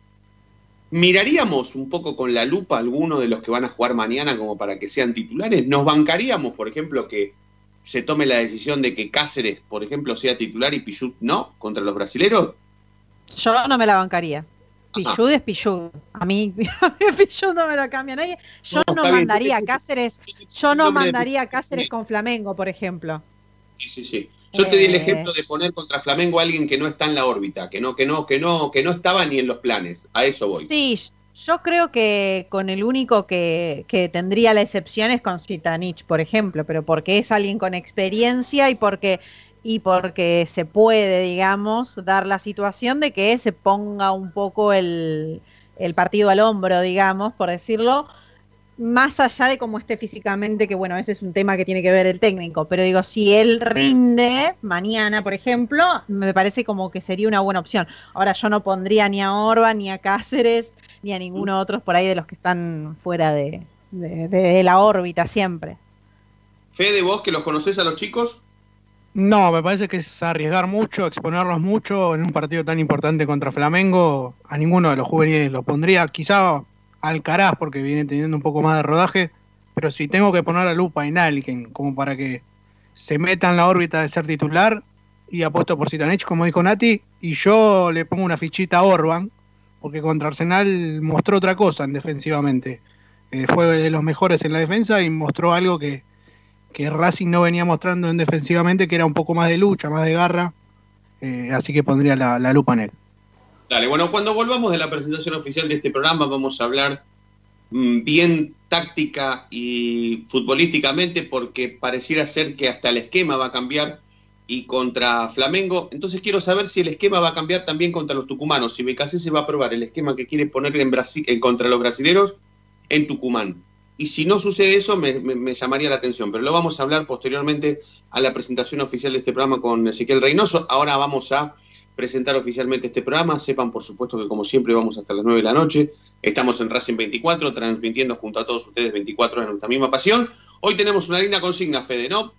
¿miraríamos 0.91 1.75
un 1.75 1.89
poco 1.91 2.17
con 2.17 2.35
la 2.35 2.45
lupa 2.45 2.77
a 2.77 2.81
alguno 2.81 3.19
de 3.19 3.29
los 3.29 3.43
que 3.43 3.51
van 3.51 3.65
a 3.65 3.69
jugar 3.69 3.95
mañana 3.95 4.37
como 4.39 4.57
para 4.57 4.79
que 4.79 4.89
sean 4.89 5.15
titulares? 5.15 5.67
¿Nos 5.67 5.85
bancaríamos, 5.85 6.55
por 6.55 6.69
ejemplo, 6.69 7.09
que 7.09 7.35
se 7.83 8.03
tome 8.03 8.27
la 8.27 8.37
decisión 8.37 8.83
de 8.83 8.95
que 8.95 9.11
Cáceres, 9.11 9.61
por 9.69 9.83
ejemplo, 9.83 10.15
sea 10.15 10.37
titular 10.37 10.73
y 10.75 10.81
Pichut 10.81 11.17
no 11.21 11.55
contra 11.59 11.83
los 11.83 11.95
brasileros? 11.95 12.55
Yo 13.37 13.67
no 13.67 13.79
me 13.79 13.87
la 13.87 13.97
bancaría. 13.97 14.45
Pichud 14.95 15.31
es 15.31 15.41
Pichud. 15.43 15.91
A 16.13 16.27
mí, 16.27 16.55
Pichud 17.19 17.55
no 17.55 17.67
me 17.67 17.77
lo 17.77 17.89
cambia 17.91 18.15
nadie. 18.15 18.39
Yo 18.63 18.83
No, 18.87 18.95
no, 18.95 19.03
mandaría 19.11 19.57
a 19.57 19.63
Cáceres, 19.63 20.21
yo 20.53 20.75
no 20.75 20.93
mandaría 20.93 21.41
a 21.43 21.47
Cáceres 21.49 21.89
con 21.89 22.07
Flamengo, 22.07 22.55
por 22.55 22.69
ejemplo. 22.69 23.23
Sí, 23.77 23.89
sí, 23.89 24.05
sí. 24.05 24.31
Yo 24.53 24.69
te 24.69 24.77
di 24.77 24.85
el 24.87 24.95
ejemplo 24.95 25.33
de 25.33 25.45
poner 25.45 25.73
contra 25.73 25.99
Flamengo 25.99 26.39
a 26.39 26.43
alguien 26.43 26.69
que 26.69 26.79
no 26.79 26.87
está 26.87 27.07
en 27.07 27.15
la 27.15 27.27
órbita, 27.27 27.71
que 27.71 27.81
no, 27.81 27.97
que 27.97 28.07
no, 28.07 28.27
que 28.27 28.39
no, 28.39 28.71
que 28.71 28.83
no 28.83 28.91
estaba 28.91 29.25
ni 29.27 29.39
en 29.39 29.47
los 29.47 29.59
planes. 29.59 30.09
A 30.13 30.25
eso 30.25 30.49
voy. 30.49 30.67
Sí, 30.67 30.99
yo 31.35 31.63
creo 31.63 31.91
que 31.91 32.47
con 32.51 32.69
el 32.69 32.85
único 32.85 33.27
que, 33.27 33.85
que 33.89 34.09
tendría 34.09 34.53
la 34.53 34.61
excepción 34.61 35.11
es 35.11 35.23
con 35.23 35.39
Zitanich, 35.39 36.05
por 36.05 36.21
ejemplo, 36.21 36.65
pero 36.65 36.85
porque 36.85 37.19
es 37.19 37.33
alguien 37.33 37.59
con 37.59 37.75
experiencia 37.75 38.69
y 38.71 38.75
porque 38.75 39.21
y 39.63 39.79
porque 39.79 40.47
se 40.51 40.65
puede, 40.65 41.23
digamos, 41.23 41.97
dar 42.05 42.27
la 42.27 42.39
situación 42.39 43.01
de 43.01 43.13
que 43.13 43.39
se 43.39 43.53
ponga 43.53 44.11
un 44.11 44.33
poco 44.33 44.73
el, 44.73 45.41
el 45.77 45.95
partido 45.95 46.31
al 46.31 46.41
hombro, 46.41 46.81
digamos, 46.81 47.33
por 47.35 47.49
decirlo, 47.49 48.09
más 48.79 49.21
allá 49.21 49.47
de 49.47 49.59
cómo 49.59 49.79
esté 49.79 49.97
físicamente, 49.97 50.67
que 50.67 50.75
bueno, 50.75 50.97
ese 50.97 51.13
es 51.13 51.23
un 51.23 51.33
tema 51.33 51.57
que 51.57 51.65
tiene 51.65 51.83
que 51.83 51.91
ver 51.93 52.07
el 52.07 52.19
técnico, 52.21 52.67
pero 52.67 52.83
digo, 52.83 53.03
si 53.03 53.33
él 53.33 53.61
rinde 53.61 54.57
mañana, 54.63 55.23
por 55.23 55.35
ejemplo, 55.35 55.85
me 56.09 56.33
parece 56.35 56.65
como 56.65 56.91
que 56.91 57.01
sería 57.01 57.29
una 57.29 57.41
buena 57.41 57.61
opción. 57.61 57.87
Ahora 58.15 58.33
yo 58.33 58.49
no 58.49 58.63
pondría 58.63 59.09
ni 59.09 59.21
a 59.23 59.33
Orba, 59.33 59.75
ni 59.75 59.91
a 59.91 59.99
Cáceres, 59.99 60.73
ni 61.03 61.13
a 61.13 61.19
ninguno 61.19 61.59
otro 61.61 61.81
por 61.81 61.97
ahí 61.97 62.07
de 62.09 62.15
los 62.17 62.27
que 62.27 62.35
están 62.35 62.97
fuera 63.03 63.33
de, 63.33 63.67
de- 63.91 64.29
de 64.29 64.63
la 64.63 64.79
órbita 64.79 65.27
siempre. 65.27 65.77
Fede, 66.73 67.03
vos 67.03 67.21
que 67.23 67.33
los 67.33 67.43
conocés 67.43 67.79
a 67.79 67.85
los 67.85 67.97
chicos, 67.97 68.43
No, 69.15 69.53
me 69.53 69.63
parece 69.63 69.89
que 69.89 69.99
es 69.99 70.23
arriesgar 70.23 70.67
mucho, 70.67 71.07
exponerlos 71.07 71.61
mucho 71.61 72.15
en 72.15 72.23
un 72.23 72.31
partido 72.33 72.65
tan 72.65 72.79
importante 72.79 73.27
contra 73.27 73.53
Flamengo. 73.53 74.35
A 74.49 74.57
ninguno 74.57 74.89
de 74.89 74.97
los 74.97 75.07
juveniles 75.07 75.53
lo 75.53 75.63
pondría. 75.63 76.09
Quizá 76.09 76.63
Alcaraz, 77.03 77.55
porque 77.59 77.83
viene 77.83 78.05
teniendo 78.05 78.37
un 78.37 78.43
poco 78.43 78.63
más 78.63 78.77
de 78.77 78.83
rodaje. 78.83 79.31
Pero 79.75 79.91
si 79.91 80.09
tengo 80.09 80.33
que 80.33 80.43
poner 80.43 80.65
la 80.65 80.75
lupa 80.75 81.07
en 81.07 81.19
alguien, 81.19 81.71
como 81.71 81.95
para 81.95 82.17
que 82.17 82.43
se 82.95 83.19
meta 83.19 83.51
en 83.51 83.57
la 83.57 83.69
órbita 83.69 84.03
de 84.03 84.09
ser 84.09 84.27
titular, 84.27 84.83
y 85.31 85.43
apuesto 85.43 85.79
por 85.79 85.89
Zitanich, 85.89 86.25
como 86.25 86.45
dijo 86.45 86.63
Nati, 86.63 87.01
y 87.21 87.35
yo 87.35 87.91
le 87.91 88.05
pongo 88.05 88.23
una 88.23 88.37
fichita 88.37 88.79
a 88.79 88.83
Orban, 88.83 89.31
porque 89.81 90.03
contra 90.03 90.29
Arsenal 90.29 91.01
mostró 91.01 91.39
otra 91.39 91.57
cosa 91.57 91.85
en 91.85 91.95
defensivamente. 91.95 92.81
Eh, 93.31 93.47
fue 93.53 93.67
de 93.67 93.91
los 93.91 94.03
mejores 94.03 94.45
en 94.45 94.53
la 94.53 94.59
defensa 94.59 95.01
y 95.01 95.09
mostró 95.09 95.55
algo 95.55 95.79
que, 95.79 96.03
que 96.75 96.91
Racing 96.91 97.29
no 97.29 97.41
venía 97.41 97.65
mostrando 97.65 98.11
en 98.11 98.19
defensivamente, 98.19 98.87
que 98.87 98.95
era 98.95 99.07
un 99.07 99.15
poco 99.15 99.35
más 99.35 99.49
de 99.49 99.57
lucha, 99.57 99.89
más 99.89 100.05
de 100.05 100.13
garra. 100.13 100.53
Eh, 101.23 101.51
así 101.53 101.73
que 101.73 101.83
pondría 101.83 102.15
la 102.15 102.53
lupa 102.53 102.75
en 102.75 102.81
él. 102.81 102.91
Bueno, 103.89 104.11
cuando 104.11 104.35
volvamos 104.35 104.71
de 104.71 104.77
la 104.77 104.91
presentación 104.91 105.35
oficial 105.35 105.67
de 105.67 105.77
este 105.77 105.91
programa 105.91 106.27
vamos 106.27 106.61
a 106.61 106.65
hablar 106.65 107.05
mm, 107.71 108.05
bien 108.05 108.55
táctica 108.69 109.47
y 109.51 110.25
futbolísticamente 110.29 111.23
porque 111.23 111.69
pareciera 111.69 112.27
ser 112.27 112.55
que 112.55 112.69
hasta 112.69 112.91
el 112.91 112.99
esquema 112.99 113.39
va 113.39 113.47
a 113.47 113.53
cambiar 113.53 114.01
y 114.47 114.65
contra 114.67 115.29
Flamengo. 115.31 115.89
Entonces 115.91 116.21
quiero 116.21 116.39
saber 116.39 116.69
si 116.69 116.81
el 116.81 116.89
esquema 116.89 117.21
va 117.21 117.29
a 117.29 117.35
cambiar 117.35 117.65
también 117.65 117.93
contra 117.93 118.15
los 118.15 118.27
tucumanos, 118.27 118.75
si 118.75 118.85
se 119.19 119.31
va 119.31 119.41
a 119.41 119.47
probar 119.47 119.73
el 119.73 119.83
esquema 119.83 120.15
que 120.17 120.27
quiere 120.27 120.47
poner 120.47 120.77
en 120.77 120.91
Brasil, 120.91 121.25
contra 121.41 121.69
los 121.69 121.81
brasileros 121.81 122.37
en 122.91 123.07
Tucumán. 123.07 123.63
Y 123.97 124.07
si 124.09 124.27
no 124.27 124.39
sucede 124.39 124.75
eso, 124.75 124.97
me- 124.97 125.21
me 125.21 125.55
llamaría 125.55 125.89
la 125.89 125.97
atención. 125.97 126.31
Pero 126.31 126.45
lo 126.45 126.53
vamos 126.53 126.79
a 126.79 126.83
hablar 126.83 127.07
posteriormente 127.07 127.81
a 128.11 128.21
la 128.21 128.35
presentación 128.35 128.83
oficial 128.83 129.13
de 129.15 129.21
este 129.21 129.33
programa 129.33 129.63
con 129.63 129.89
Ezequiel 129.89 130.21
Reynoso. 130.21 130.67
Ahora 130.69 130.97
vamos 130.97 131.33
a 131.33 131.55
presentar 131.97 132.37
oficialmente 132.37 132.89
este 132.89 133.03
programa. 133.03 133.39
Sepan, 133.39 133.71
por 133.71 133.83
supuesto, 133.83 134.19
que 134.19 134.29
como 134.29 134.45
siempre 134.45 134.75
vamos 134.75 134.99
hasta 134.99 135.15
las 135.15 135.25
9 135.25 135.39
de 135.39 135.43
la 135.43 135.53
noche. 135.53 135.93
Estamos 136.21 136.61
en 136.61 136.71
Racing 136.71 136.97
24, 136.97 137.55
transmitiendo 137.55 138.15
junto 138.15 138.41
a 138.41 138.47
todos 138.47 138.67
ustedes 138.67 138.93
24 138.93 139.39
horas 139.39 139.49
en 139.49 139.53
nuestra 139.53 139.69
misma 139.69 139.91
pasión. 139.91 140.29
Hoy 140.61 140.75
tenemos 140.77 141.09
una 141.09 141.19
linda 141.19 141.41
consigna, 141.41 141.83
Fede, 141.83 142.09
¿no? 142.09 142.33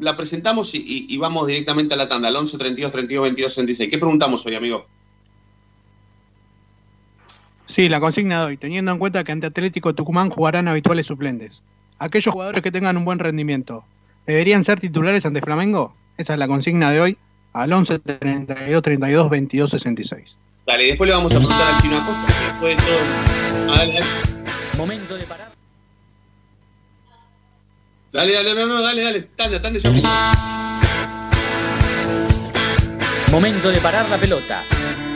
La, 0.00 0.16
presentamos 0.16 0.74
y 0.74 1.16
vamos 1.18 1.46
directamente 1.46 1.94
a 1.94 1.96
la 1.96 2.08
tanda, 2.08 2.28
al 2.28 2.36
11 2.36 2.58
32 2.58 2.92
32 2.92 3.22
22 3.22 3.52
66. 3.54 3.90
¿Qué 3.90 3.98
preguntamos 3.98 4.44
hoy, 4.44 4.54
amigo? 4.56 4.86
Sí, 7.72 7.88
la 7.88 8.00
consigna 8.00 8.40
de 8.40 8.46
hoy, 8.46 8.56
teniendo 8.58 8.92
en 8.92 8.98
cuenta 8.98 9.24
que 9.24 9.32
ante 9.32 9.46
Atlético 9.46 9.94
Tucumán 9.94 10.28
jugarán 10.28 10.68
habituales 10.68 11.06
suplentes. 11.06 11.62
Aquellos 11.98 12.30
jugadores 12.30 12.62
que 12.62 12.70
tengan 12.70 12.98
un 12.98 13.06
buen 13.06 13.18
rendimiento, 13.18 13.84
¿deberían 14.26 14.62
ser 14.62 14.78
titulares 14.78 15.24
ante 15.24 15.40
Flamengo? 15.40 15.94
Esa 16.18 16.34
es 16.34 16.38
la 16.38 16.48
consigna 16.48 16.90
de 16.90 17.00
hoy. 17.00 17.18
Al 17.52 17.72
11 17.72 17.98
32 17.98 18.82
32 18.82 19.30
22 19.30 19.70
66. 19.70 20.36
Dale, 20.66 20.84
después 20.84 21.08
le 21.08 21.14
vamos 21.14 21.32
a 21.32 21.36
preguntar 21.36 21.74
al 21.74 21.80
chino 21.80 21.98
Acosta, 21.98 22.26
que 22.26 22.44
después 22.46 22.76
de 22.76 22.82
todo. 22.82 23.76
Dale, 23.76 23.92
dale. 23.92 24.06
Momento 24.78 25.16
de 25.16 25.24
parar. 25.24 25.52
Dale, 28.12 28.32
dale, 28.32 28.54
no, 28.54 28.66
no, 28.66 28.82
dale, 28.82 29.02
dale, 29.02 29.22
tanda 29.22 29.78
ya 29.78 29.90
mismo. 29.90 30.10
Momento 33.30 33.70
de 33.70 33.80
parar 33.80 34.08
la 34.10 34.18
pelota, 34.18 34.64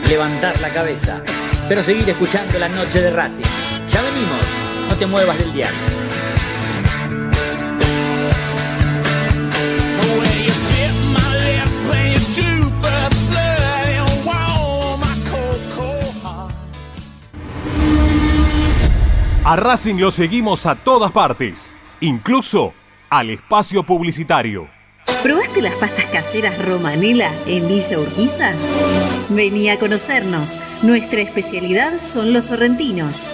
levantar 0.09 0.59
la 0.59 0.69
cabeza, 0.69 1.23
pero 1.69 1.83
seguir 1.83 2.09
escuchando 2.09 2.57
la 2.57 2.67
noche 2.67 3.01
de 3.01 3.11
Racing. 3.11 3.45
Ya 3.87 4.01
venimos, 4.01 4.45
no 4.89 4.95
te 4.95 5.05
muevas 5.05 5.37
del 5.37 5.53
diario. 5.53 6.06
A 19.47 19.55
Racing 19.55 19.95
lo 19.95 20.11
seguimos 20.11 20.65
a 20.65 20.75
todas 20.75 21.13
partes, 21.13 21.73
incluso 22.01 22.73
al 23.09 23.29
espacio 23.29 23.81
publicitario. 23.81 24.67
¿Probaste 25.23 25.61
las 25.61 25.73
pastas 25.75 26.03
caseras 26.07 26.61
Romanela 26.65 27.31
en 27.45 27.65
Villa 27.65 27.97
Urquiza? 27.97 28.51
Vení 29.29 29.69
a 29.69 29.79
conocernos. 29.79 30.57
Nuestra 30.83 31.21
especialidad 31.21 31.97
son 31.97 32.33
los 32.33 32.47
sorrentinos. 32.47 33.25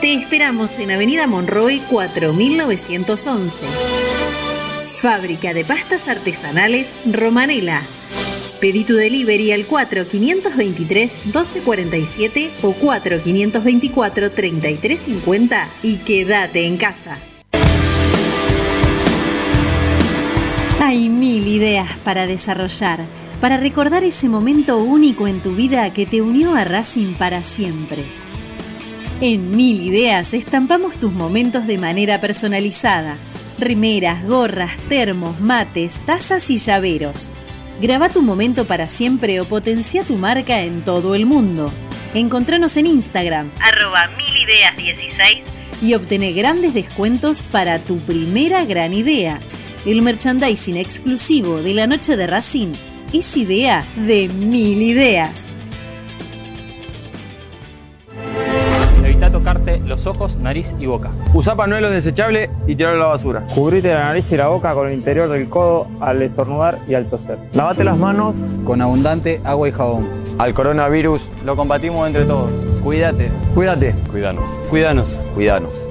Te 0.00 0.12
esperamos 0.12 0.76
en 0.80 0.90
Avenida 0.90 1.28
Monroy 1.28 1.80
4911. 1.88 3.64
Fábrica 5.00 5.54
de 5.54 5.64
pastas 5.64 6.08
artesanales 6.08 6.96
Romanela. 7.06 7.80
Pedí 8.60 8.84
tu 8.84 8.94
delivery 8.94 9.52
al 9.52 9.66
4523-1247 9.66 12.50
o 12.62 12.74
4524-3350 12.74 15.66
y 15.82 15.96
quédate 15.96 16.66
en 16.66 16.76
casa. 16.76 17.18
Hay 20.80 21.08
mil 21.08 21.48
ideas 21.48 21.88
para 22.04 22.26
desarrollar, 22.26 23.00
para 23.40 23.56
recordar 23.56 24.04
ese 24.04 24.28
momento 24.28 24.76
único 24.76 25.26
en 25.26 25.40
tu 25.40 25.54
vida 25.54 25.90
que 25.92 26.04
te 26.04 26.20
unió 26.20 26.54
a 26.54 26.64
Racing 26.64 27.14
para 27.14 27.42
siempre. 27.42 28.04
En 29.22 29.54
Mil 29.54 29.82
Ideas 29.82 30.32
estampamos 30.32 30.96
tus 30.96 31.12
momentos 31.12 31.66
de 31.66 31.76
manera 31.76 32.22
personalizada. 32.22 33.18
Remeras, 33.58 34.26
gorras, 34.26 34.78
termos, 34.88 35.40
mates, 35.40 36.00
tazas 36.06 36.48
y 36.48 36.56
llaveros. 36.56 37.28
Graba 37.80 38.10
tu 38.10 38.20
momento 38.20 38.66
para 38.66 38.88
siempre 38.88 39.40
o 39.40 39.48
potencia 39.48 40.04
tu 40.04 40.16
marca 40.16 40.60
en 40.60 40.84
todo 40.84 41.14
el 41.14 41.24
mundo. 41.24 41.72
Encontranos 42.12 42.76
en 42.76 42.86
Instagram, 42.86 43.50
arroba 43.58 44.10
milideas16 44.18 45.42
y 45.80 45.94
obtené 45.94 46.32
grandes 46.32 46.74
descuentos 46.74 47.42
para 47.42 47.78
tu 47.78 47.98
primera 48.00 48.66
gran 48.66 48.92
idea. 48.92 49.40
El 49.86 50.02
merchandising 50.02 50.76
exclusivo 50.76 51.62
de 51.62 51.72
la 51.72 51.86
noche 51.86 52.18
de 52.18 52.26
Racing 52.26 52.74
es 53.14 53.34
idea 53.38 53.86
de 53.96 54.28
mil 54.28 54.82
ideas. 54.82 55.54
Los 59.86 60.06
ojos, 60.06 60.36
nariz 60.36 60.74
y 60.78 60.86
boca. 60.86 61.10
Usa 61.34 61.56
pañuelos 61.56 61.90
desechables 61.90 62.50
y 62.66 62.76
tirarlo 62.76 63.02
a 63.02 63.06
la 63.06 63.10
basura. 63.12 63.46
Cubrite 63.54 63.92
la 63.92 64.04
nariz 64.04 64.30
y 64.32 64.36
la 64.36 64.48
boca 64.48 64.74
con 64.74 64.88
el 64.88 64.94
interior 64.94 65.28
del 65.28 65.48
codo 65.48 65.86
al 66.00 66.22
estornudar 66.22 66.78
y 66.88 66.94
al 66.94 67.06
toser. 67.06 67.38
Lavate 67.52 67.84
las 67.84 67.96
manos 67.96 68.38
con 68.64 68.80
abundante 68.80 69.40
agua 69.44 69.68
y 69.68 69.72
jabón. 69.72 70.08
Al 70.38 70.54
coronavirus 70.54 71.28
Lo 71.44 71.56
combatimos 71.56 72.06
entre 72.06 72.24
todos. 72.24 72.50
Cuídate. 72.82 73.30
Cuídate. 73.54 73.94
Cuídanos. 74.10 74.44
Cuídanos. 74.70 75.08
Cuídanos. 75.34 75.89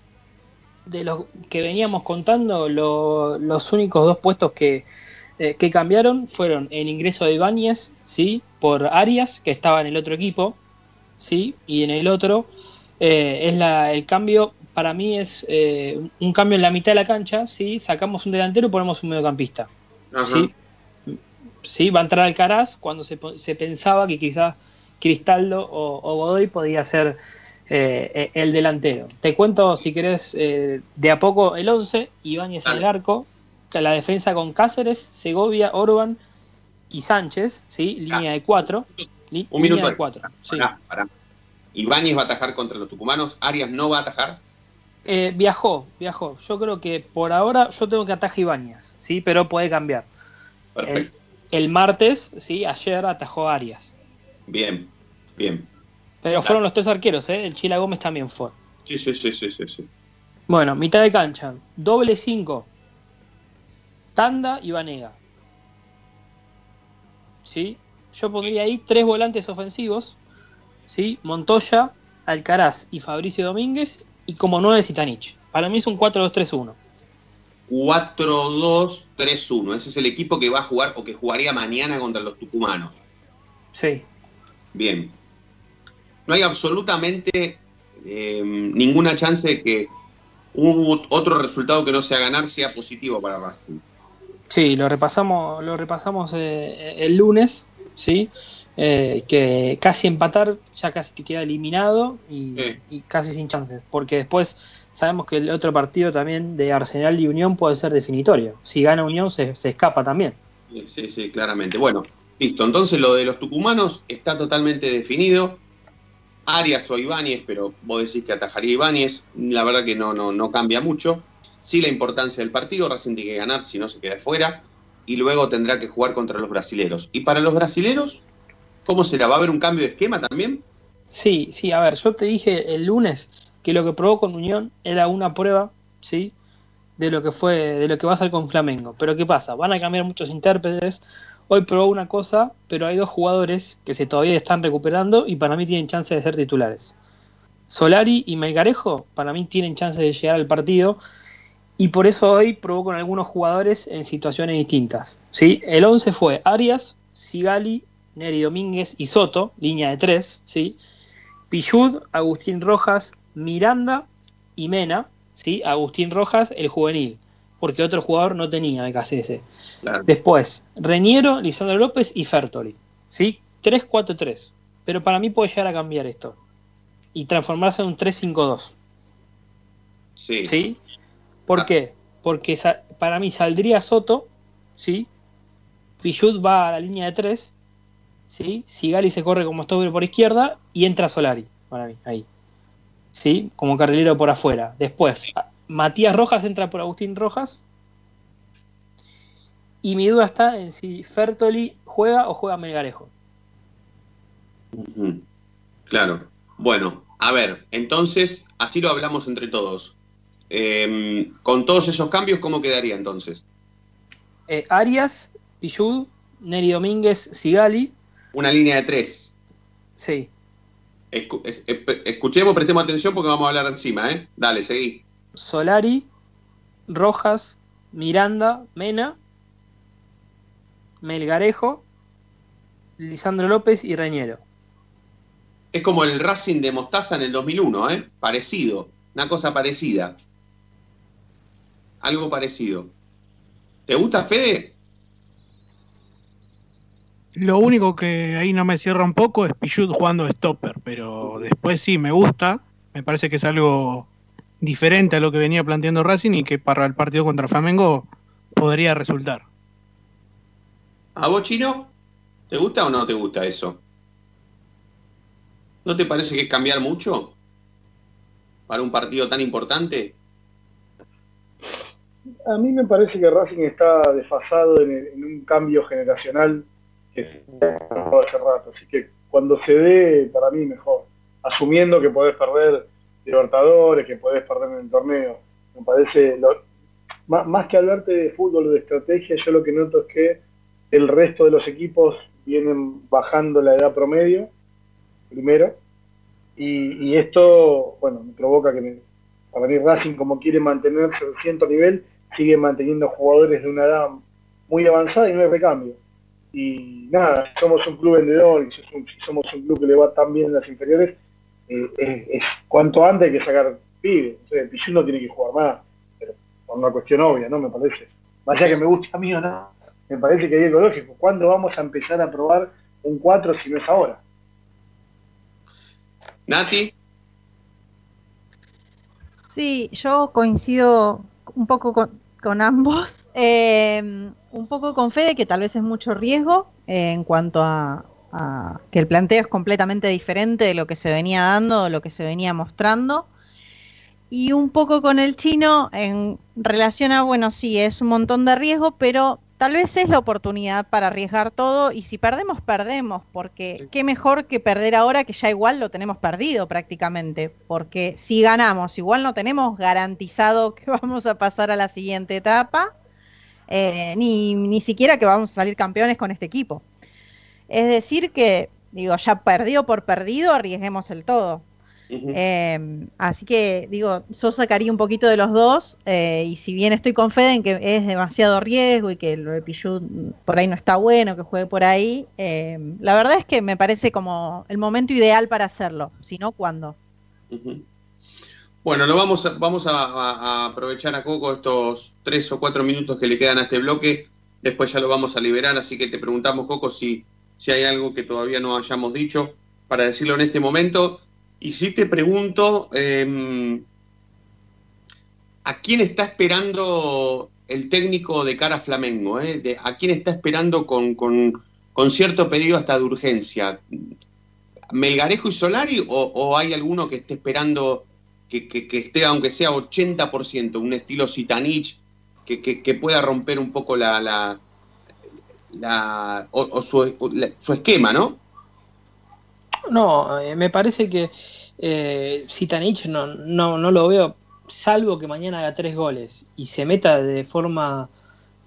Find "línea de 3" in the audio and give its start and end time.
186.80-187.52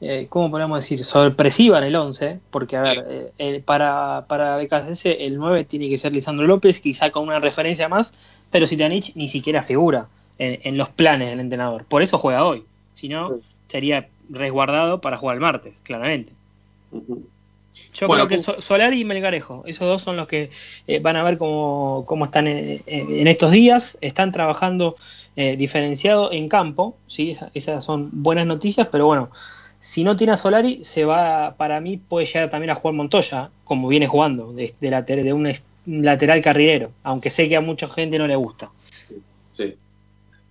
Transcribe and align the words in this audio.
eh, 0.02 0.28
¿cómo 0.30 0.52
podemos 0.52 0.78
decir?, 0.78 1.04
sorpresiva 1.04 1.80
en 1.80 1.86
el 1.86 1.96
11, 1.96 2.40
porque 2.52 2.78
a 2.78 2.82
ver, 2.82 3.32
eh, 3.38 3.62
para, 3.66 4.26
para 4.28 4.58
BKCS 4.58 5.06
el 5.06 5.38
9 5.38 5.66
tiene 5.66 5.90
que 5.90 5.98
ser 5.98 6.12
Lisandro 6.14 6.46
López, 6.46 6.80
quizá 6.82 7.10
con 7.12 7.24
una 7.24 7.40
referencia 7.40 7.90
más, 7.90 8.14
pero 8.52 8.68
Zitanich 8.68 9.16
ni 9.16 9.28
siquiera 9.28 9.64
figura 9.64 10.08
en, 10.38 10.60
en, 10.64 10.78
los 10.78 10.90
planes 10.90 11.30
del 11.30 11.40
entrenador, 11.40 11.86
por 11.86 12.02
eso 12.02 12.18
juega 12.18 12.46
hoy, 12.46 12.64
si 12.94 13.10
no, 13.10 13.28
sería 13.68 14.08
resguardado 14.30 15.02
para 15.02 15.18
jugar 15.18 15.36
el 15.36 15.42
martes, 15.42 15.80
claramente. 15.84 16.34
Uh 16.92 17.02
-huh. 17.02 17.24
Yo 17.94 18.08
bueno, 18.08 18.28
creo 18.28 18.38
que 18.38 18.44
so 18.44 18.62
Solari 18.62 19.02
y 19.02 19.06
Melgarejo, 19.06 19.64
esos 19.66 19.88
dos 19.88 20.02
son 20.02 20.18
los 20.18 20.28
que 20.28 20.50
eh, 20.88 21.00
van 21.00 21.16
a 21.16 21.24
ver 21.24 21.38
cómo, 21.38 22.04
cómo 22.06 22.26
están 22.26 22.48
en, 22.48 22.82
en, 22.86 23.28
estos 23.28 23.52
días. 23.52 23.98
Están 24.02 24.32
trabajando 24.32 24.96
eh, 25.36 25.56
diferenciado 25.58 26.32
en 26.32 26.50
campo, 26.50 26.96
¿sí? 27.08 27.38
Esas 27.54 27.84
son 27.84 28.10
buenas 28.12 28.46
noticias, 28.46 28.88
pero 28.92 29.08
bueno, 29.08 29.30
si 29.80 30.04
no 30.04 30.16
tiene 30.16 30.34
a 30.34 30.38
Solari, 30.38 30.84
se 30.84 31.06
va, 31.06 31.56
para 31.56 31.80
mí, 31.80 31.98
puede 31.98 32.26
llegar 32.26 32.50
también 32.50 32.72
a 32.72 32.76
jugar 32.76 32.96
Montoya, 32.96 33.52
como 33.64 33.88
viene 33.88 34.08
jugando, 34.08 34.54
de, 34.54 35.34
un 35.34 35.54
lateral 35.86 36.42
carrilero, 36.42 36.92
aunque 37.04 37.30
sé 37.30 37.48
que 37.48 37.56
a 37.56 37.62
mucha 37.62 37.88
gente 37.88 38.18
no 38.18 38.28
le 38.28 38.36
gusta. 38.36 38.72
Sí. 39.54 39.76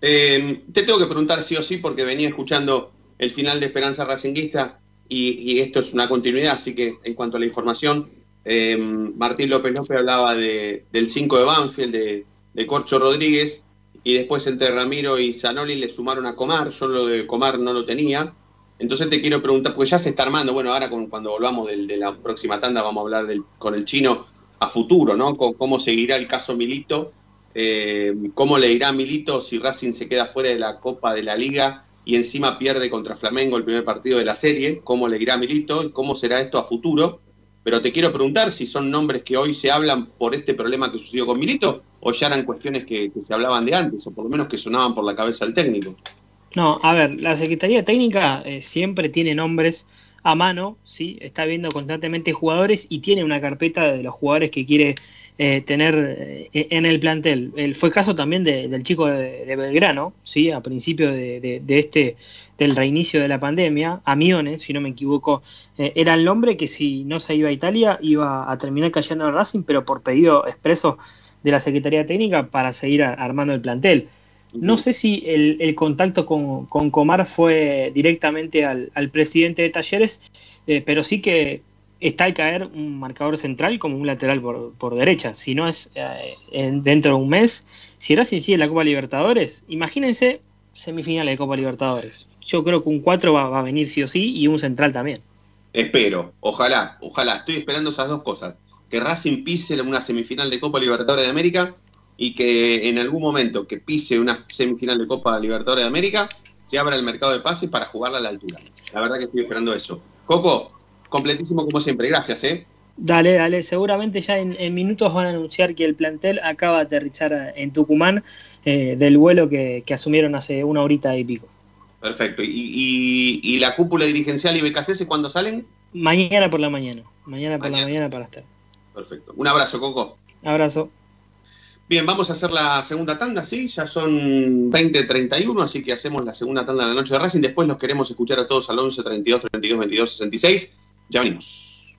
Eh, 0.01 0.63
te 0.73 0.83
tengo 0.83 0.99
que 0.99 1.07
preguntar 1.07 1.43
sí 1.43 1.57
o 1.57 1.63
sí, 1.63 1.79
porque 1.79 2.05
venía 2.05 2.29
escuchando 2.29 2.93
el 3.19 3.31
final 3.31 3.61
de 3.61 3.67
Esperanza 3.67 4.05
Racinguista 4.05 4.79
y, 5.09 5.61
esto 5.61 5.81
es 5.81 5.93
una 5.93 6.09
continuidad, 6.09 6.55
así 6.55 6.75
que 6.75 6.97
en 7.03 7.15
cuanto 7.15 7.37
a 7.37 7.41
la 7.41 7.47
información, 7.47 8.09
eh, 8.45 8.77
Martín 8.77 9.51
López 9.51 9.75
López 9.75 9.91
hablaba 9.99 10.35
de, 10.35 10.85
del 10.93 11.09
5 11.09 11.39
de 11.39 11.45
Banfield, 11.45 11.93
de, 11.93 12.25
de, 12.55 12.67
Corcho 12.67 12.99
Rodríguez, 12.99 13.63
y 14.05 14.15
después 14.15 14.47
entre 14.47 14.71
Ramiro 14.71 15.19
y 15.19 15.33
Zanoli 15.33 15.77
le 15.77 15.89
sumaron 15.89 16.27
a 16.27 16.37
Comar, 16.37 16.71
yo 16.71 16.87
lo 16.87 17.07
de 17.07 17.27
Comar 17.27 17.59
no 17.59 17.73
lo 17.73 17.85
tenía. 17.85 18.33
Entonces 18.79 19.09
te 19.09 19.21
quiero 19.21 19.41
preguntar, 19.41 19.75
porque 19.75 19.91
ya 19.91 19.99
se 19.99 20.11
está 20.11 20.25
armando, 20.25 20.53
bueno, 20.53 20.73
ahora 20.73 20.91
cuando 20.91 21.31
volvamos 21.31 21.69
de 21.69 21.97
la 21.97 22.15
próxima 22.17 22.61
tanda 22.61 22.83
vamos 22.83 23.01
a 23.01 23.05
hablar 23.05 23.27
del, 23.27 23.43
con 23.59 23.75
el 23.75 23.85
chino 23.85 24.27
a 24.59 24.69
futuro, 24.69 25.17
¿no? 25.17 25.35
Con 25.35 25.55
cómo 25.55 25.79
seguirá 25.79 26.17
el 26.17 26.27
caso 26.27 26.57
Milito, 26.57 27.11
eh, 27.55 28.13
cómo 28.35 28.59
le 28.59 28.71
irá 28.71 28.89
a 28.89 28.93
Milito 28.93 29.41
si 29.41 29.59
Racing 29.59 29.93
se 29.93 30.09
queda 30.09 30.27
fuera 30.27 30.51
de 30.51 30.59
la 30.59 30.79
Copa 30.79 31.15
de 31.15 31.23
la 31.23 31.37
Liga 31.37 31.85
y 32.05 32.17
encima 32.17 32.59
pierde 32.59 32.91
contra 32.91 33.17
Flamengo 33.17 33.57
el 33.57 33.65
primer 33.65 33.85
partido 33.85 34.19
de 34.19 34.25
la 34.25 34.37
serie, 34.37 34.81
cómo 34.85 35.09
le 35.09 35.17
irá 35.21 35.35
a 35.35 35.39
Milito 35.39 35.83
y 35.83 35.91
cómo 35.91 36.15
será 36.15 36.41
esto 36.41 36.59
a 36.59 36.65
futuro. 36.65 37.21
Pero 37.65 37.81
te 37.81 37.91
quiero 37.91 38.13
preguntar 38.13 38.53
si 38.53 38.67
son 38.67 38.91
nombres 38.91 39.23
que 39.23 39.37
hoy 39.37 39.55
se 39.55 39.71
hablan 39.71 40.07
por 40.07 40.35
este 40.35 40.55
problema 40.55 40.93
que 40.93 40.99
sucedió 40.99 41.27
con 41.27 41.41
Milito 41.41 41.83
o 42.01 42.13
ya 42.13 42.29
eran 42.29 42.45
cuestiones 42.45 42.85
que, 42.85 43.11
que 43.11 43.21
se 43.21 43.35
hablaban 43.35 43.65
de 43.65 43.75
antes 43.75 44.07
o 44.07 44.13
por 44.13 44.25
lo 44.25 44.31
menos 44.31 44.47
que 44.47 44.59
sonaban 44.59 44.95
por 44.95 45.05
la 45.05 45.17
cabeza 45.17 45.45
del 45.47 45.55
técnico. 45.55 45.97
No, 46.57 46.81
a 46.83 46.95
ver, 46.95 47.21
la 47.21 47.37
Secretaría 47.37 47.85
Técnica 47.85 48.43
eh, 48.45 48.63
siempre 48.63 49.09
tiene 49.11 49.35
nombres 49.35 49.87
a 50.23 50.35
mano, 50.35 50.77
¿sí? 50.83 51.19
está 51.21 51.45
viendo 51.45 51.69
constantemente 51.69 52.33
jugadores 52.33 52.87
y 52.91 52.99
tiene 52.99 53.23
una 53.23 53.41
carpeta 53.41 53.93
de 53.93 54.03
los 54.03 54.15
jugadores 54.15 54.51
que 54.51 54.67
quiere 54.67 54.97
eh, 55.39 55.61
tener 55.61 55.95
eh, 56.53 56.67
en 56.71 56.87
el 56.87 56.99
plantel. 56.99 57.53
El, 57.57 57.75
fue 57.75 57.91
caso 57.91 58.15
también 58.15 58.43
de, 58.43 58.69
del 58.69 58.83
chico 58.83 59.07
de, 59.07 59.55
Belgrano, 59.55 60.15
¿sí? 60.23 60.51
a 60.51 60.63
principio 60.63 61.13
de, 61.13 61.63
este 61.69 62.17
del 62.57 62.75
reinicio 62.75 63.21
de 63.21 63.29
la 63.29 63.39
pandemia, 63.39 64.01
Amione, 64.07 64.59
si 64.59 64.73
no 64.73 64.81
me 64.81 64.89
equivoco, 64.89 65.43
eh, 65.77 65.93
era 65.95 66.15
el 66.15 66.25
nombre 66.25 66.57
que 66.57 66.67
si 66.69 67.05
no 67.05 67.21
se 67.21 67.35
iba 67.35 67.51
a 67.51 67.53
Italia 67.53 67.99
iba 68.01 68.51
a 68.51 68.57
terminar 68.57 68.91
cayendo 68.91 69.29
en 69.29 69.35
Racing, 69.35 69.63
pero 69.63 69.85
por 69.85 70.03
pedido 70.03 70.47
expreso 70.49 70.97
de 71.43 71.51
la 71.53 71.61
Secretaría 71.61 72.07
Técnica 72.07 72.49
para 72.49 72.73
seguir 72.73 73.05
armando 73.05 73.53
el 73.53 73.61
plantel. 73.61 74.09
No 74.61 74.79
sé 74.79 74.93
si 74.93 75.23
el, 75.27 75.75
contacto 75.75 76.27
con, 76.27 76.67
Comar 76.91 77.27
fue 77.27 77.91
directamente 77.95 78.65
al, 78.65 79.11
presidente 79.11 79.63
de 79.63 79.71
Talleres, 79.71 80.31
eh, 80.67 80.83
pero 80.85 81.03
sí 81.03 81.21
que 81.21 81.63
está 82.01 82.25
al 82.25 82.35
caer 82.35 82.65
un 82.65 82.99
marcador 82.99 83.39
central 83.39 83.79
como 83.79 83.97
un 83.97 84.07
lateral 84.07 84.41
por, 84.41 84.95
derecha. 84.95 85.35
Si 85.35 85.55
no 85.55 85.67
es 85.69 85.91
eh, 85.95 86.35
en, 86.53 86.83
dentro 86.83 87.17
de 87.17 87.23
un 87.23 87.29
mes, 87.29 87.65
si 87.99 88.15
Racing 88.15 88.41
sigue 88.41 88.59
la 88.59 88.69
Copa 88.69 88.85
Libertadores, 88.85 89.65
imagínense 89.69 90.41
semifinales 90.73 91.33
de 91.33 91.39
Copa 91.39 91.57
Libertadores. 91.57 92.27
yo 92.45 92.63
creo 92.63 92.83
que 92.83 92.89
un 92.91 93.01
4 93.01 93.33
va, 93.33 93.49
va 93.49 93.61
a 93.61 93.63
venir 93.63 93.89
sí 93.89 94.03
o 94.03 94.07
sí 94.07 94.35
y 94.37 94.47
un 94.47 94.59
central 94.59 94.93
también. 94.93 95.21
Espero, 95.73 96.33
ojalá, 96.41 96.97
ojalá. 97.01 97.37
Estoy 97.37 97.57
esperando 97.57 97.91
esas 97.91 98.09
dos 98.09 98.23
cosas. 98.23 98.55
Que 98.89 99.01
Racing 99.01 99.45
pise 99.45 99.81
una 99.83 100.01
semifinal 100.01 100.49
de 100.49 100.61
Copa 100.61 100.79
Libertadores 100.79 101.25
de 101.25 101.31
América 101.31 101.75
y 102.17 102.35
que 102.35 102.89
en 102.89 102.99
algún 102.99 103.23
momento 103.23 103.67
que 103.67 103.79
pise 103.79 104.19
una 104.19 104.37
semifinal 104.37 104.99
de 104.99 105.07
Copa 105.07 105.39
Libertadores 105.39 105.85
de 105.85 105.89
América 105.89 106.29
se 106.65 106.79
abra 106.79 106.97
el 106.97 107.03
mercado 107.03 107.33
de 107.33 107.41
pases 107.41 107.71
para 107.71 107.87
jugarla 107.87 108.19
a 108.19 108.21
la 108.21 108.31
altura. 108.31 108.59
La 108.93 109.01
verdad 109.01 109.19
que 109.19 109.25
estoy 109.25 109.43
esperando 109.43 109.75
eso. 109.75 110.01
Coco, 110.25 110.73
completísimo 111.09 111.65
como 111.65 111.81
siempre. 111.81 112.09
Gracias, 112.09 112.43
¿eh? 112.45 112.67
Dale, 112.97 113.35
dale. 113.35 113.63
Seguramente 113.63 114.21
ya 114.21 114.39
en, 114.39 114.57
en 114.59 114.75
minutos 114.75 115.13
van 115.13 115.27
a 115.27 115.31
anunciar 115.31 115.75
que 115.75 115.85
el 115.85 115.95
plantel 115.95 116.41
acaba 116.43 116.79
de 116.79 116.83
aterrizar 116.85 117.53
en 117.55 117.71
Tucumán 117.73 118.25
eh, 118.65 118.97
del 118.99 119.19
vuelo 119.19 119.49
que, 119.49 119.83
que 119.87 119.95
asumieron 119.95 120.35
hace 120.35 120.65
una 120.65 120.83
horita 120.83 121.17
y 121.17 121.25
pico. 121.25 121.47
Perfecto. 122.01 122.43
¿Y, 122.43 122.49
y, 122.49 123.41
y 123.43 123.59
la 123.59 123.75
cúpula 123.77 124.07
dirigencial 124.07 124.57
y 124.57 124.63
BKCS 124.63 125.05
cuándo 125.07 125.29
salen? 125.29 125.67
Mañana 125.93 126.51
por 126.51 126.61
la 126.61 126.71
mañana. 126.71 127.03
Mañana 127.27 127.59
por 127.59 127.71
la 127.71 127.83
mañana 127.83 128.09
para 128.09 128.25
estar. 128.25 128.45
Perfecto. 128.95 129.33
Un 129.37 129.47
abrazo, 129.47 129.79
Coco. 129.79 130.17
Abrazo. 130.43 130.91
Bien, 131.89 132.05
vamos 132.05 132.31
a 132.31 132.33
hacer 132.33 132.51
la 132.51 132.83
segunda 132.83 133.17
tanda, 133.17 133.45
¿sí? 133.45 133.69
Ya 133.69 133.87
son 133.87 134.73
20.31, 134.73 135.63
así 135.63 135.85
que 135.85 135.93
hacemos 135.93 136.25
la 136.25 136.35
segunda 136.35 136.67
tanda 136.67 136.83
de 136.83 136.89
la 136.89 136.95
noche 136.97 137.15
de 137.15 137.21
Racing. 137.21 137.41
Después 137.41 137.69
los 137.69 137.77
queremos 137.77 138.11
escuchar 138.11 138.41
a 138.41 138.47
todos 138.47 138.69
al 138.71 138.81
11 138.81 139.05
32 139.05 139.41
32 139.43 139.79
22 139.79 140.11
66. 140.11 140.77
Ya 141.11 141.21
venimos. 141.21 141.97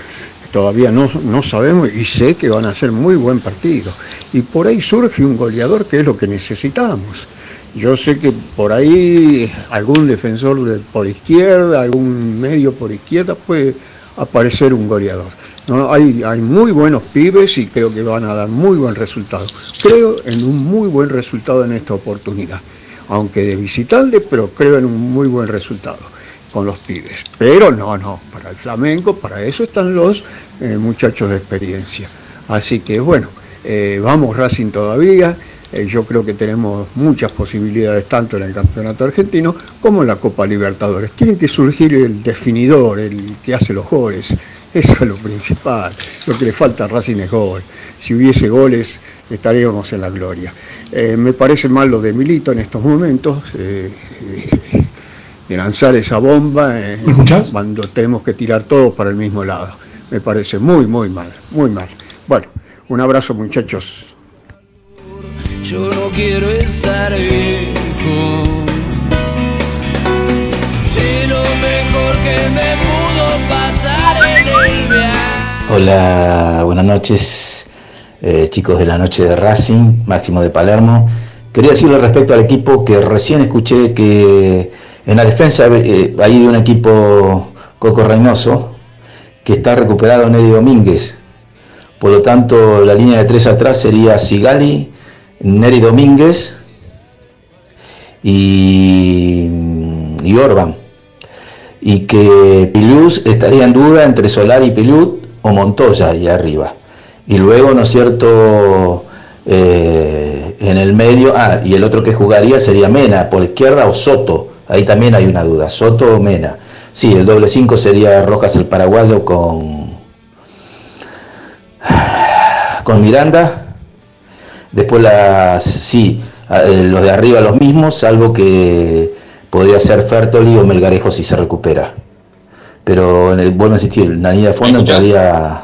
todavía 0.51 0.91
no, 0.91 1.11
no 1.23 1.43
sabemos 1.43 1.93
y 1.93 2.05
sé 2.05 2.35
que 2.35 2.49
van 2.49 2.65
a 2.65 2.71
hacer 2.71 2.93
muy 2.93 3.17
buen 3.17 3.41
partido. 3.41 3.93
Y 4.33 4.41
por 4.41 4.67
ahí 4.67 4.81
surge 4.81 5.23
un 5.23 5.37
goleador 5.37 5.85
que 5.85 6.01
es 6.01 6.07
lo 6.07 6.17
que 6.17 6.27
necesitamos. 6.27 7.29
Yo 7.77 7.97
sé 7.97 8.19
que 8.19 8.33
por 8.57 8.73
ahí 8.73 9.53
algún 9.71 10.07
defensor 10.07 10.65
de- 10.65 10.79
por 10.79 11.07
izquierda, 11.07 11.83
algún 11.83 12.41
medio 12.41 12.73
por 12.73 12.91
izquierda 12.91 13.35
puede 13.35 13.75
aparecer 14.17 14.73
un 14.73 14.89
goleador. 14.89 15.27
No, 15.69 15.93
hay, 15.93 16.23
hay 16.23 16.41
muy 16.41 16.73
buenos 16.73 17.03
pibes 17.13 17.59
y 17.59 17.67
creo 17.67 17.93
que 17.93 18.03
van 18.03 18.25
a 18.25 18.35
dar 18.35 18.49
muy 18.49 18.79
buen 18.79 18.95
resultado. 18.95 19.47
Creo 19.83 20.17
en 20.25 20.43
un 20.45 20.57
muy 20.57 20.89
buen 20.89 21.11
resultado 21.11 21.65
en 21.65 21.73
esta 21.73 21.93
oportunidad. 21.95 22.61
Aunque 23.09 23.43
de 23.43 23.57
visitante, 23.57 24.21
pero 24.21 24.49
creo 24.49 24.79
en 24.79 24.85
un 24.87 24.99
muy 25.13 25.29
buen 25.29 25.47
resultado 25.47 25.99
con 26.53 26.65
los 26.67 26.79
pibes. 26.79 27.25
Pero 27.39 27.71
no, 27.71 27.99
no, 27.99 28.21
para 28.33 28.51
el 28.51 28.57
flamenco, 28.57 29.17
para 29.17 29.43
eso 29.45 29.65
están 29.65 29.95
los 29.95 30.25
eh, 30.61 30.79
muchachos 30.79 31.29
de 31.29 31.37
experiencia. 31.37 32.09
Así 32.49 32.81
que 32.81 32.99
bueno, 33.01 33.29
eh, 33.65 34.01
vamos 34.03 34.37
Racing 34.37 34.71
todavía. 34.71 35.37
Eh, 35.77 35.87
yo 35.87 36.05
creo 36.05 36.25
que 36.25 36.35
tenemos 36.35 36.89
muchas 36.95 37.33
posibilidades 37.33 38.07
tanto 38.07 38.37
en 38.37 38.45
el 38.45 38.55
campeonato 38.55 39.05
argentino 39.05 39.55
como 39.81 40.03
en 40.03 40.09
la 40.09 40.17
Copa 40.17 40.47
Libertadores. 40.47 41.13
Tiene 41.13 41.37
que 41.37 41.49
surgir 41.49 41.93
el 41.95 42.23
definidor, 42.23 42.99
el 42.99 43.17
que 43.45 43.55
hace 43.55 43.73
los 43.73 43.89
goles. 43.89 44.35
Eso 44.73 44.93
es 44.93 45.09
lo 45.09 45.17
principal. 45.17 45.93
Lo 46.27 46.39
que 46.39 46.45
le 46.47 46.53
falta 46.53 46.85
a 46.85 46.87
Racing 46.87 47.17
es 47.17 47.31
gol. 47.31 47.63
Si 47.99 48.15
hubiese 48.15 48.49
goles, 48.49 49.01
estaríamos 49.31 49.93
en 49.93 50.01
la 50.03 50.11
gloria. 50.11 50.53
Eh, 50.93 51.17
me 51.17 51.33
parece 51.33 51.69
mal 51.69 51.89
lo 51.91 52.01
de 52.01 52.13
Milito 52.13 52.53
en 52.53 52.59
estos 52.59 52.83
momentos. 52.83 53.43
eh, 53.55 53.91
de 55.49 55.57
lanzar 55.57 55.95
esa 55.95 56.19
bomba 56.19 56.75
cuando 57.53 57.89
tenemos 57.89 58.23
que 58.23 58.35
tirar 58.35 58.65
todo 58.65 58.93
para 58.93 59.11
el 59.11 59.17
mismo 59.17 59.45
lado. 59.45 59.77
Me 60.11 60.21
parece 60.21 60.59
muy, 60.59 60.87
muy 60.87 61.09
mal, 61.09 61.33
muy 61.53 61.71
mal. 61.71 61.87
Bueno, 62.27 62.49
un 62.89 63.01
abrazo 63.01 63.33
muchachos. 63.35 64.16
Yo 65.69 65.81
no 65.81 66.11
quiero 66.15 66.49
estar 66.49 67.13
viejo. 67.13 68.45
Y 70.95 71.29
lo 71.29 71.43
mejor 71.61 72.15
que 72.23 72.49
me 72.55 72.77
pudo 72.85 73.49
pasar 73.49 74.17
en 74.23 74.47
el 74.47 74.89
viaje. 74.89 75.75
Hola, 75.75 76.63
buenas 76.65 76.85
noches, 76.85 77.67
eh, 78.23 78.47
chicos 78.49 78.79
de 78.79 78.87
la 78.87 78.97
noche 78.97 79.25
de 79.25 79.35
Racing, 79.35 80.05
Máximo 80.07 80.41
de 80.41 80.51
Palermo. 80.51 81.09
Quería 81.53 81.71
decirle 81.71 81.99
respecto 81.99 82.33
al 82.33 82.43
equipo 82.43 82.85
que 82.85 83.01
recién 83.01 83.41
escuché 83.41 83.93
que 83.93 84.71
en 85.05 85.17
la 85.17 85.25
defensa 85.25 85.67
eh, 85.67 86.15
hay 86.23 86.47
un 86.47 86.55
equipo 86.55 87.51
Coco 87.81 88.05
Reynoso 88.05 88.77
que 89.43 89.55
está 89.55 89.75
recuperado 89.75 90.31
Neri 90.31 90.49
Domínguez. 90.49 91.19
Por 91.99 92.13
lo 92.13 92.23
tanto, 92.23 92.85
la 92.85 92.95
línea 92.95 93.19
de 93.19 93.25
tres 93.25 93.49
atrás 93.49 93.81
sería 93.81 94.17
Sigali, 94.17 94.93
Neri 95.41 95.81
Domínguez 95.81 96.61
y, 98.23 99.51
Orban. 100.39 100.75
Y 101.81 102.01
que 102.01 102.71
Piluz 102.73 103.25
estaría 103.25 103.65
en 103.65 103.73
duda 103.73 104.05
entre 104.05 104.29
Solar 104.29 104.63
y 104.63 104.71
Pilut 104.71 105.25
o 105.43 105.51
Montoya 105.51 106.11
ahí 106.11 106.29
arriba. 106.29 106.75
Y 107.27 107.39
luego, 107.39 107.73
¿no 107.73 107.83
es 107.83 107.89
cierto? 107.89 109.05
Eh, 109.47 110.57
en 110.59 110.77
el 110.77 110.95
medio, 110.95 111.35
ah, 111.37 111.61
y 111.65 111.75
el 111.75 111.85
otro 111.85 112.03
que 112.03 112.13
jugaría 112.13 112.59
sería 112.59 112.89
Mena, 112.89 113.31
por 113.31 113.45
izquierda 113.45 113.87
o 113.87 113.95
Soto. 113.95 114.49
Ahí 114.69 114.85
también 114.85 115.15
hay 115.15 115.27
una 115.27 115.45
duda, 115.45 115.69
Soto 115.69 116.17
o 116.17 116.21
Mena. 116.21 116.57
Sí, 116.93 117.13
el 117.13 117.25
doble 117.25 117.47
5 117.47 117.77
sería 117.77 118.23
Rojas 118.23 118.57
el 118.57 118.65
paraguayo 118.65 119.25
con, 119.25 119.93
con 122.85 123.01
Miranda. 123.01 123.66
Después 124.73 125.03
las, 125.03 125.65
sí, 125.65 126.21
eh, 126.51 126.83
los 126.85 127.03
de 127.03 127.11
arriba 127.11 127.41
los 127.41 127.59
mismos, 127.61 127.97
salvo 127.99 128.33
que 128.33 129.13
podría 129.51 129.79
ser 129.79 130.03
Fertoli 130.03 130.57
o 130.59 130.65
Melgarejo 130.67 131.11
si 131.11 131.25
se 131.25 131.37
recupera. 131.37 131.95
Pero 132.85 133.33
el- 133.33 133.53
vuelvo 133.53 133.75
a 133.75 133.77
insistir, 133.77 134.05
en 134.05 134.23
la 134.23 134.33
línea 134.33 134.49
de 134.51 134.55
fondo 134.55 134.79
entraría 134.81 135.63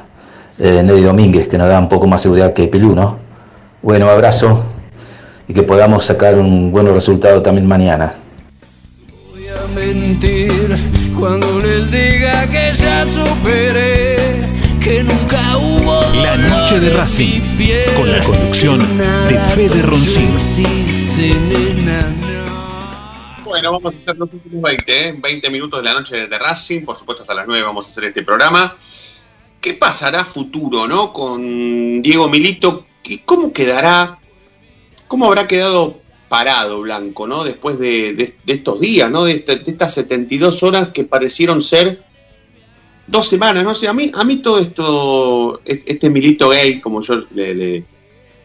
eh, 0.58 0.82
Neddy 0.82 1.02
Domínguez, 1.02 1.48
que 1.48 1.58
nos 1.58 1.68
da 1.68 1.78
un 1.78 1.88
poco 1.88 2.06
más 2.06 2.22
seguridad 2.22 2.52
que 2.52 2.68
Pilú, 2.68 2.94
¿no? 2.94 3.18
Bueno, 3.82 4.08
abrazo 4.08 4.64
y 5.48 5.52
que 5.54 5.62
podamos 5.62 6.04
sacar 6.04 6.36
un 6.38 6.70
buen 6.70 6.86
resultado 6.92 7.42
también 7.42 7.66
mañana. 7.66 8.14
Voy 9.32 9.46
a 9.48 9.74
mentir 9.74 10.52
cuando 11.18 11.60
les 11.60 11.90
diga 11.90 12.46
que 12.46 12.72
ya 12.74 13.04
superé, 13.06 14.11
que 14.82 15.02
nunca 15.02 15.56
hubo 15.56 16.00
La 16.22 16.36
noche 16.36 16.80
de 16.80 16.90
Racing, 16.94 17.40
con 17.96 18.10
la 18.10 18.22
conducción 18.24 18.78
de 19.28 19.38
Fede 19.54 19.82
Roncino. 19.82 20.38
Bueno, 23.44 23.72
vamos 23.72 23.94
a 23.94 23.96
hacer 23.98 24.16
los 24.16 24.32
últimos 24.32 24.62
20, 24.62 25.08
¿eh? 25.08 25.14
20 25.20 25.50
minutos 25.50 25.80
de 25.80 25.84
la 25.84 25.94
noche 25.94 26.26
de 26.26 26.38
Racing. 26.38 26.82
Por 26.84 26.96
supuesto, 26.96 27.22
hasta 27.22 27.34
las 27.34 27.46
9 27.46 27.62
vamos 27.62 27.86
a 27.86 27.90
hacer 27.90 28.04
este 28.04 28.22
programa. 28.22 28.76
¿Qué 29.60 29.74
pasará 29.74 30.20
a 30.22 30.24
futuro, 30.24 30.86
no? 30.88 31.12
Con 31.12 32.02
Diego 32.02 32.28
Milito. 32.28 32.86
¿Qué- 33.02 33.22
¿Cómo 33.24 33.52
quedará? 33.52 34.18
¿Cómo 35.06 35.26
habrá 35.26 35.46
quedado 35.46 36.00
parado 36.28 36.80
Blanco, 36.80 37.26
no? 37.28 37.44
Después 37.44 37.78
de, 37.78 38.14
de- 38.14 38.36
de 38.44 38.52
estos 38.54 38.80
días, 38.80 39.10
¿no? 39.10 39.24
De, 39.24 39.32
este- 39.32 39.56
de 39.56 39.70
estas 39.70 39.94
72 39.94 40.62
horas 40.62 40.88
que 40.88 41.04
parecieron 41.04 41.60
ser 41.62 42.02
dos 43.12 43.26
semanas, 43.28 43.62
no 43.62 43.74
sé. 43.74 43.86
A 43.86 43.92
mí, 43.92 44.10
a 44.14 44.24
mí 44.24 44.36
todo 44.38 44.58
esto, 44.58 45.60
et- 45.64 45.84
este 45.86 46.10
Milito 46.10 46.48
gay, 46.48 46.80
como 46.80 47.00
yo 47.02 47.22
le, 47.34 47.54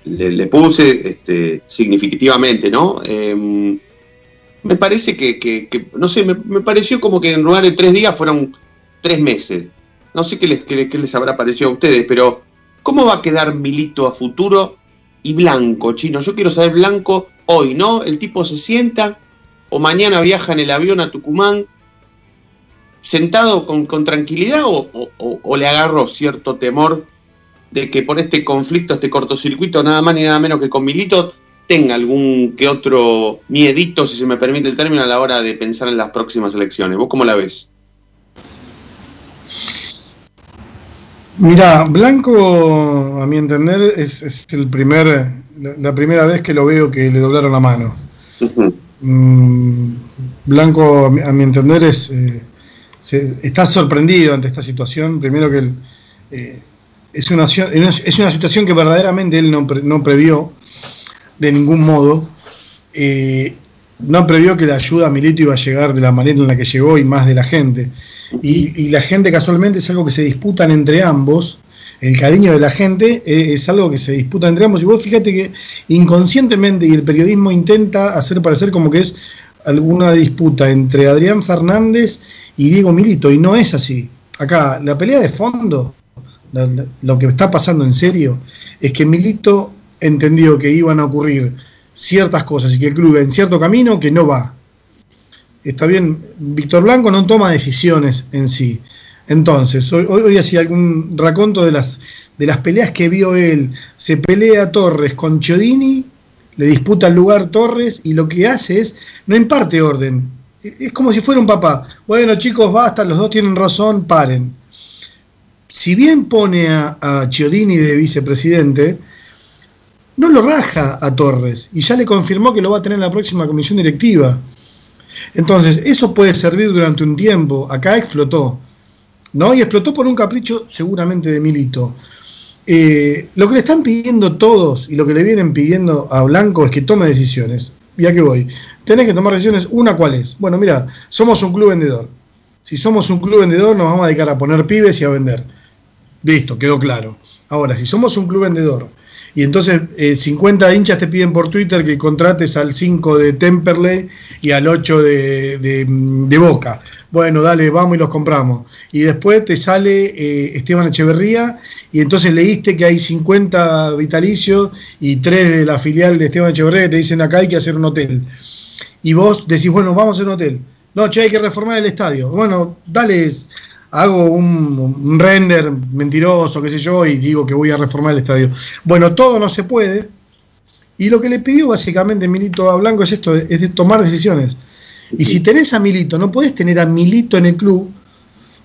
le- 0.05 0.47
puse 0.47 1.09
este, 1.09 1.61
significativamente, 1.65 2.70
¿no? 2.70 3.01
Em, 3.05 3.80
me 4.63 4.76
parece 4.76 5.15
que, 5.18 5.39
que- 5.39 5.68
que- 5.70 5.88
no 5.97 6.07
sé, 6.07 6.24
me, 6.26 6.61
pareció 6.61 6.99
como 6.99 7.20
que 7.20 7.34
en 7.34 7.41
lugar 7.41 7.63
de 7.63 7.72
tres 7.72 7.93
días 7.93 8.15
fueron 8.18 8.55
tres 9.01 9.20
meses. 9.20 9.70
No 10.13 10.24
sé 10.24 10.38
qué 10.39 10.47
les, 10.47 10.63
qué 10.63 10.89
qué 10.89 10.97
les 10.97 11.13
habrá 11.15 11.36
parecido 11.36 11.70
a 11.70 11.74
ustedes, 11.74 12.05
pero 12.07 12.41
¿cómo 12.84 13.05
va 13.05 13.15
a 13.15 13.22
quedar 13.22 13.53
Milito 13.55 14.07
a 14.07 14.11
futuro 14.11 14.76
y 15.24 15.34
Blanco, 15.34 15.93
chino? 15.93 16.20
Yo 16.20 16.36
quiero 16.36 16.49
saber 16.49 16.72
Blanco 16.74 17.30
hoy, 17.45 17.74
¿no? 17.74 18.03
El 18.03 18.18
tipo 18.18 18.43
se 18.43 18.57
sienta 18.57 19.20
o 19.70 19.80
mañana 19.80 20.22
viaja 20.22 20.53
en 20.53 20.59
el 20.59 20.72
avión 20.72 20.99
a 20.99 21.11
Tucumán 21.11 21.65
sentado 22.99 23.65
con, 23.65 23.85
con 23.85 24.03
tranquilidad 24.05 24.63
o, 24.65 24.89
o- 25.43 25.57
le 25.57 25.67
agarró 25.67 26.07
cierto 26.07 26.55
temor 26.55 27.05
de 27.71 27.89
que 27.89 28.03
por 28.03 28.19
este 28.19 28.43
conflicto, 28.43 28.95
este 28.95 29.09
cortocircuito, 29.09 29.83
nada 29.83 30.01
más 30.01 30.15
ni 30.15 30.23
nada 30.23 30.39
menos 30.39 30.59
que 30.59 30.69
con 30.69 30.83
Milito, 30.85 31.33
tenga 31.67 31.95
algún 31.95 32.53
que 32.57 32.67
otro 32.67 33.41
miedito, 33.49 34.05
si 34.05 34.15
se 34.15 34.25
me 34.25 34.37
permite 34.37 34.69
el 34.69 34.77
término, 34.77 35.03
a 35.03 35.05
la 35.05 35.19
hora 35.19 35.41
de 35.41 35.53
pensar 35.55 35.87
en 35.89 35.97
las 35.97 36.11
próximas 36.11 36.55
elecciones. 36.55 36.97
¿Vos 36.97 37.07
cómo 37.09 37.25
la 37.25 37.35
ves? 37.35 37.69
Mira, 41.39 41.83
Blanco, 41.89 43.21
a 43.21 43.27
mi 43.27 43.37
entender, 43.37 43.93
es, 43.97 44.23
es 44.23 44.45
el 44.51 44.67
primer, 44.69 45.07
la, 45.61 45.75
la 45.77 45.93
primera 45.93 46.25
vez 46.25 46.41
que 46.41 46.53
lo 46.53 46.65
veo 46.65 46.89
que 46.89 47.11
le 47.11 47.19
doblaron 47.19 47.51
la 47.51 47.59
mano. 47.59 47.95
Mm, 49.01 49.93
Blanco, 50.45 51.05
a 51.05 51.09
mi, 51.11 51.21
a 51.21 51.31
mi 51.31 51.43
entender, 51.43 51.83
es, 51.83 52.09
eh, 52.09 52.41
se- 53.08 53.36
está 53.41 53.66
sorprendido 53.66 54.34
ante 54.34 54.49
esta 54.49 54.62
situación. 54.62 55.22
Primero 55.22 55.49
que 55.49 55.72
eh, 56.32 56.60
es, 57.14 57.32
una, 57.32 57.45
es 57.45 58.20
una 58.20 58.32
situación 58.32 58.66
que 58.66 58.74
verdaderamente 58.74 59.39
él 59.39 59.49
no, 59.49 59.66
no 59.84 60.03
previó 60.03 60.51
de 61.39 61.51
ningún 61.53 61.82
modo. 61.86 62.30
Eh, 62.93 63.55
no 63.99 64.28
previó 64.28 64.58
que 64.58 64.66
la 64.66 64.76
ayuda 64.76 65.08
a 65.08 65.18
iba 65.18 65.53
a 65.53 65.58
llegar 65.58 65.93
de 65.93 66.01
la 66.01 66.12
manera 66.12 66.38
en 66.38 66.47
la 66.47 66.55
que 66.58 66.66
llegó 66.66 66.97
y 66.97 67.05
más 67.05 67.26
de 67.26 67.34
la 67.34 67.43
gente. 67.43 67.89
Y, 68.43 68.89
la 68.89 69.01
gente 69.01 69.32
casualmente 69.32 69.80
es 69.80 69.89
algo 69.89 70.03
que 70.05 70.12
se 70.12 70.24
disputan 70.24 70.70
entre 70.72 71.01
ambos. 71.01 71.60
El 72.01 72.20
cariño 72.20 72.51
de 72.51 72.60
la 72.60 72.70
gente 72.70 73.24
eh, 73.26 73.53
es 73.53 73.70
algo 73.70 73.89
que 73.89 73.97
se 73.97 74.12
disputa 74.12 74.49
entre 74.49 74.66
ambos. 74.66 74.82
Y 74.82 74.86
vos 74.86 75.01
fíjate 75.01 75.34
que 75.34 75.51
inconscientemente 75.88 76.86
y 76.86 76.91
el 76.91 77.03
periodismo 77.03 77.51
intenta 77.51 78.18
hacer 78.18 78.41
parecer 78.41 78.70
como 78.70 78.89
que 78.89 78.99
es 78.99 79.16
alguna 79.68 80.13
disputa 80.13 80.70
entre 80.70 81.07
Adrián 81.07 81.43
Fernández 81.43 82.20
y 82.55 82.70
Diego 82.70 82.93
Milito. 82.93 83.32
Y 83.32 83.38
no 83.38 83.55
es 83.55 83.74
así. 83.74 84.09
Acá, 84.39 84.80
la 84.84 84.97
pelea 84.97 85.20
de 85.20 85.30
fondo, 85.30 85.93
lo 87.01 87.20
que 87.20 87.28
está 87.28 87.51
pasando 87.51 87.84
en 87.84 87.93
serio, 87.93 88.39
es 88.80 88.93
que 88.93 89.05
Milito 89.05 89.74
entendió 89.99 90.57
que 90.57 90.72
iban 90.72 90.99
a 90.99 91.05
ocurrir 91.05 91.53
ciertas 91.93 92.43
cosas 92.45 92.74
y 92.74 92.80
que 92.80 92.88
el 92.88 92.93
club 92.93 93.18
en 93.18 93.32
cierto 93.32 93.59
camino 93.59 93.99
que 93.99 94.11
no 94.11 94.26
va. 94.26 94.53
está 95.63 95.86
bien, 95.86 96.18
Víctor 96.38 96.84
Blanco 96.84 97.11
no 97.11 97.26
toma 97.26 97.51
decisiones 97.51 98.26
en 98.32 98.47
sí. 98.47 98.80
Entonces, 99.28 99.91
hoy, 99.91 100.05
hoy, 100.07 100.22
hoy 100.22 100.38
hacía 100.38 100.61
algún 100.61 101.18
raconto 101.18 101.65
de 101.65 101.74
las, 101.74 101.99
de 102.38 102.45
las 102.45 102.57
peleas 102.59 102.91
que 102.91 103.09
vio 103.09 103.36
él. 103.36 103.72
Se 103.97 104.15
pelea 104.15 104.72
Torres 104.72 105.15
con 105.15 105.41
Chiodini, 105.41 106.05
le 106.58 106.66
disputa 106.66 107.08
el 107.08 107.14
lugar 107.14 107.47
Torres 107.47 108.01
y 108.03 108.14
lo 108.14 108.28
que 108.28 108.47
hace 108.47 108.82
es, 108.82 108.95
no 109.26 109.36
imparte 109.36 109.82
orden. 109.82 110.30
Es 110.62 110.91
como 110.91 111.14
si 111.14 111.22
fuera 111.22 111.39
un 111.39 111.47
papá. 111.47 111.88
Bueno, 112.05 112.36
chicos, 112.36 112.72
basta, 112.74 113.05
los 113.05 113.18
dos 113.18 113.30
tienen 113.30 113.55
razón, 113.55 114.05
paren. 114.05 114.53
Si 115.68 115.95
bien 115.95 116.26
pone 116.26 116.68
a, 116.68 117.28
Chiodini 117.30 117.78
de 117.78 117.95
vicepresidente, 117.95 118.97
no 120.18 120.30
lo 120.30 120.41
raja 120.41 120.97
a 120.99 121.16
Torres 121.16 121.70
y 121.74 121.82
ya 121.82 121.95
le 121.95 122.05
confirmó 122.05 122.53
que 122.53 122.62
lo 122.62 122.72
va 122.72 122.80
a 122.80 122.82
tener 122.82 122.95
en 122.95 123.01
la 123.01 123.12
próxima 123.12 123.45
comisión 123.45 123.78
directiva. 123.78 124.39
Entonces, 125.36 125.78
eso 125.86 126.14
puede 126.14 126.34
servir 126.34 126.74
durante 126.74 127.03
un 127.03 127.16
tiempo. 127.16 127.72
Acá 127.72 127.97
explotó. 127.97 128.60
¿no? 129.34 129.53
Y 129.53 129.62
explotó 129.62 129.93
por 129.93 130.08
un 130.08 130.16
capricho 130.16 130.66
seguramente 130.70 131.30
de 131.30 131.39
Milito. 131.39 131.93
Eh, 132.70 133.30
lo 133.36 133.47
que 133.47 133.53
le 133.53 133.59
están 133.59 133.82
pidiendo 133.82 134.36
todos 134.38 134.89
y 134.89 134.97
lo 134.97 135.05
que 135.05 135.13
le 135.13 135.24
vienen 135.24 135.53
pidiendo 135.53 136.09
a 136.11 136.24
Blanco 136.24 136.65
es 136.65 136.72
que 136.72 136.82
tome 136.82 137.05
decisiones. 137.05 137.72
¿Y 137.97 138.05
a 138.05 138.13
qué 138.13 138.22
voy? 138.22 138.47
Tenés 138.84 139.05
que 139.05 139.13
tomar 139.13 139.34
decisiones. 139.34 139.68
Una, 139.72 139.95
¿cuál 139.95 140.13
es? 140.13 140.38
Bueno, 140.38 140.57
mira, 140.57 140.86
somos 141.07 141.41
un 141.43 141.53
club 141.53 141.70
vendedor. 141.70 142.09
Si 142.61 142.76
somos 142.76 143.09
un 143.09 143.20
club 143.20 143.39
vendedor, 143.39 143.76
nos 143.78 143.86
vamos 143.86 144.03
a 144.03 144.07
dedicar 144.07 144.30
a 144.30 144.38
poner 144.38 144.68
pibes 144.68 144.99
y 144.99 145.05
a 145.05 145.09
vender. 145.09 145.45
Listo, 146.24 146.59
quedó 146.59 146.78
claro. 146.78 147.18
Ahora, 147.47 147.76
si 147.76 147.86
somos 147.86 148.18
un 148.18 148.28
club 148.28 148.43
vendedor 148.43 148.89
y 149.38 149.43
entonces 149.43 149.83
eh, 149.97 150.15
50 150.15 150.73
hinchas 150.73 150.97
te 150.97 151.05
piden 151.05 151.31
por 151.31 151.47
Twitter 151.49 151.85
que 151.85 151.95
contrates 151.95 152.57
al 152.57 152.73
5 152.73 153.19
de 153.19 153.33
Temperley 153.33 154.07
y 154.41 154.49
al 154.49 154.67
8 154.67 154.99
de, 155.03 155.59
de, 155.59 156.38
Boca. 156.39 156.81
Bueno, 157.11 157.43
dale, 157.43 157.69
vamos 157.69 157.97
y 157.97 157.99
los 157.99 158.09
compramos. 158.09 158.63
Y 158.91 159.01
después 159.01 159.45
te 159.45 159.55
sale 159.55 160.05
eh, 160.05 160.57
Esteban 160.57 160.88
Echeverría 160.88 161.59
y 161.91 161.99
entonces 161.99 162.33
leíste 162.33 162.75
que 162.75 162.85
hay 162.85 162.97
50 162.97 163.91
vitalicios 163.97 164.71
y 164.99 165.17
3 165.17 165.57
de 165.57 165.65
la 165.65 165.77
filial 165.77 166.17
de 166.17 166.25
Esteban 166.25 166.49
Echeverría 166.49 166.81
que 166.81 166.89
te 166.89 166.97
dicen 166.97 167.21
acá 167.21 167.38
hay 167.38 167.47
que 167.47 167.57
hacer 167.57 167.75
un 167.75 167.85
hotel. 167.85 168.23
Y 169.03 169.13
vos 169.13 169.47
decís, 169.47 169.69
bueno, 169.69 169.93
vamos 169.93 170.19
a 170.19 170.23
un 170.23 170.29
hotel. 170.29 170.61
No, 170.95 171.09
che, 171.09 171.21
hay 171.21 171.29
que 171.29 171.38
reformar 171.38 171.77
el 171.77 171.85
estadio. 171.85 172.29
Bueno, 172.29 172.77
dale, 172.88 173.31
hago 173.91 174.25
un, 174.25 174.95
un, 175.03 175.19
render 175.19 175.71
mentiroso, 175.71 176.61
qué 176.61 176.69
sé 176.69 176.77
yo, 176.77 177.05
y 177.05 177.17
digo 177.17 177.45
que 177.45 177.53
voy 177.53 177.71
a 177.71 177.77
reformar 177.77 178.13
el 178.13 178.19
estadio. 178.19 178.49
Bueno, 178.83 179.15
todo 179.15 179.39
no 179.39 179.49
se 179.49 179.63
puede. 179.63 180.09
Y 180.97 181.09
lo 181.09 181.21
que 181.21 181.29
le 181.29 181.39
pidió 181.39 181.67
básicamente 181.67 182.27
Milito 182.27 182.69
a 182.69 182.75
Blanco 182.75 183.03
es 183.03 183.11
esto, 183.11 183.35
es 183.35 183.61
de 183.61 183.69
tomar 183.69 184.03
decisiones. 184.03 184.57
Y 185.15 185.23
si 185.23 185.39
tenés 185.39 185.73
a 185.73 185.79
Milito, 185.79 186.17
no 186.17 186.31
podés 186.31 186.53
tener 186.55 186.79
a 186.79 186.85
Milito 186.85 187.38
en 187.38 187.45
el 187.45 187.55
club 187.55 187.91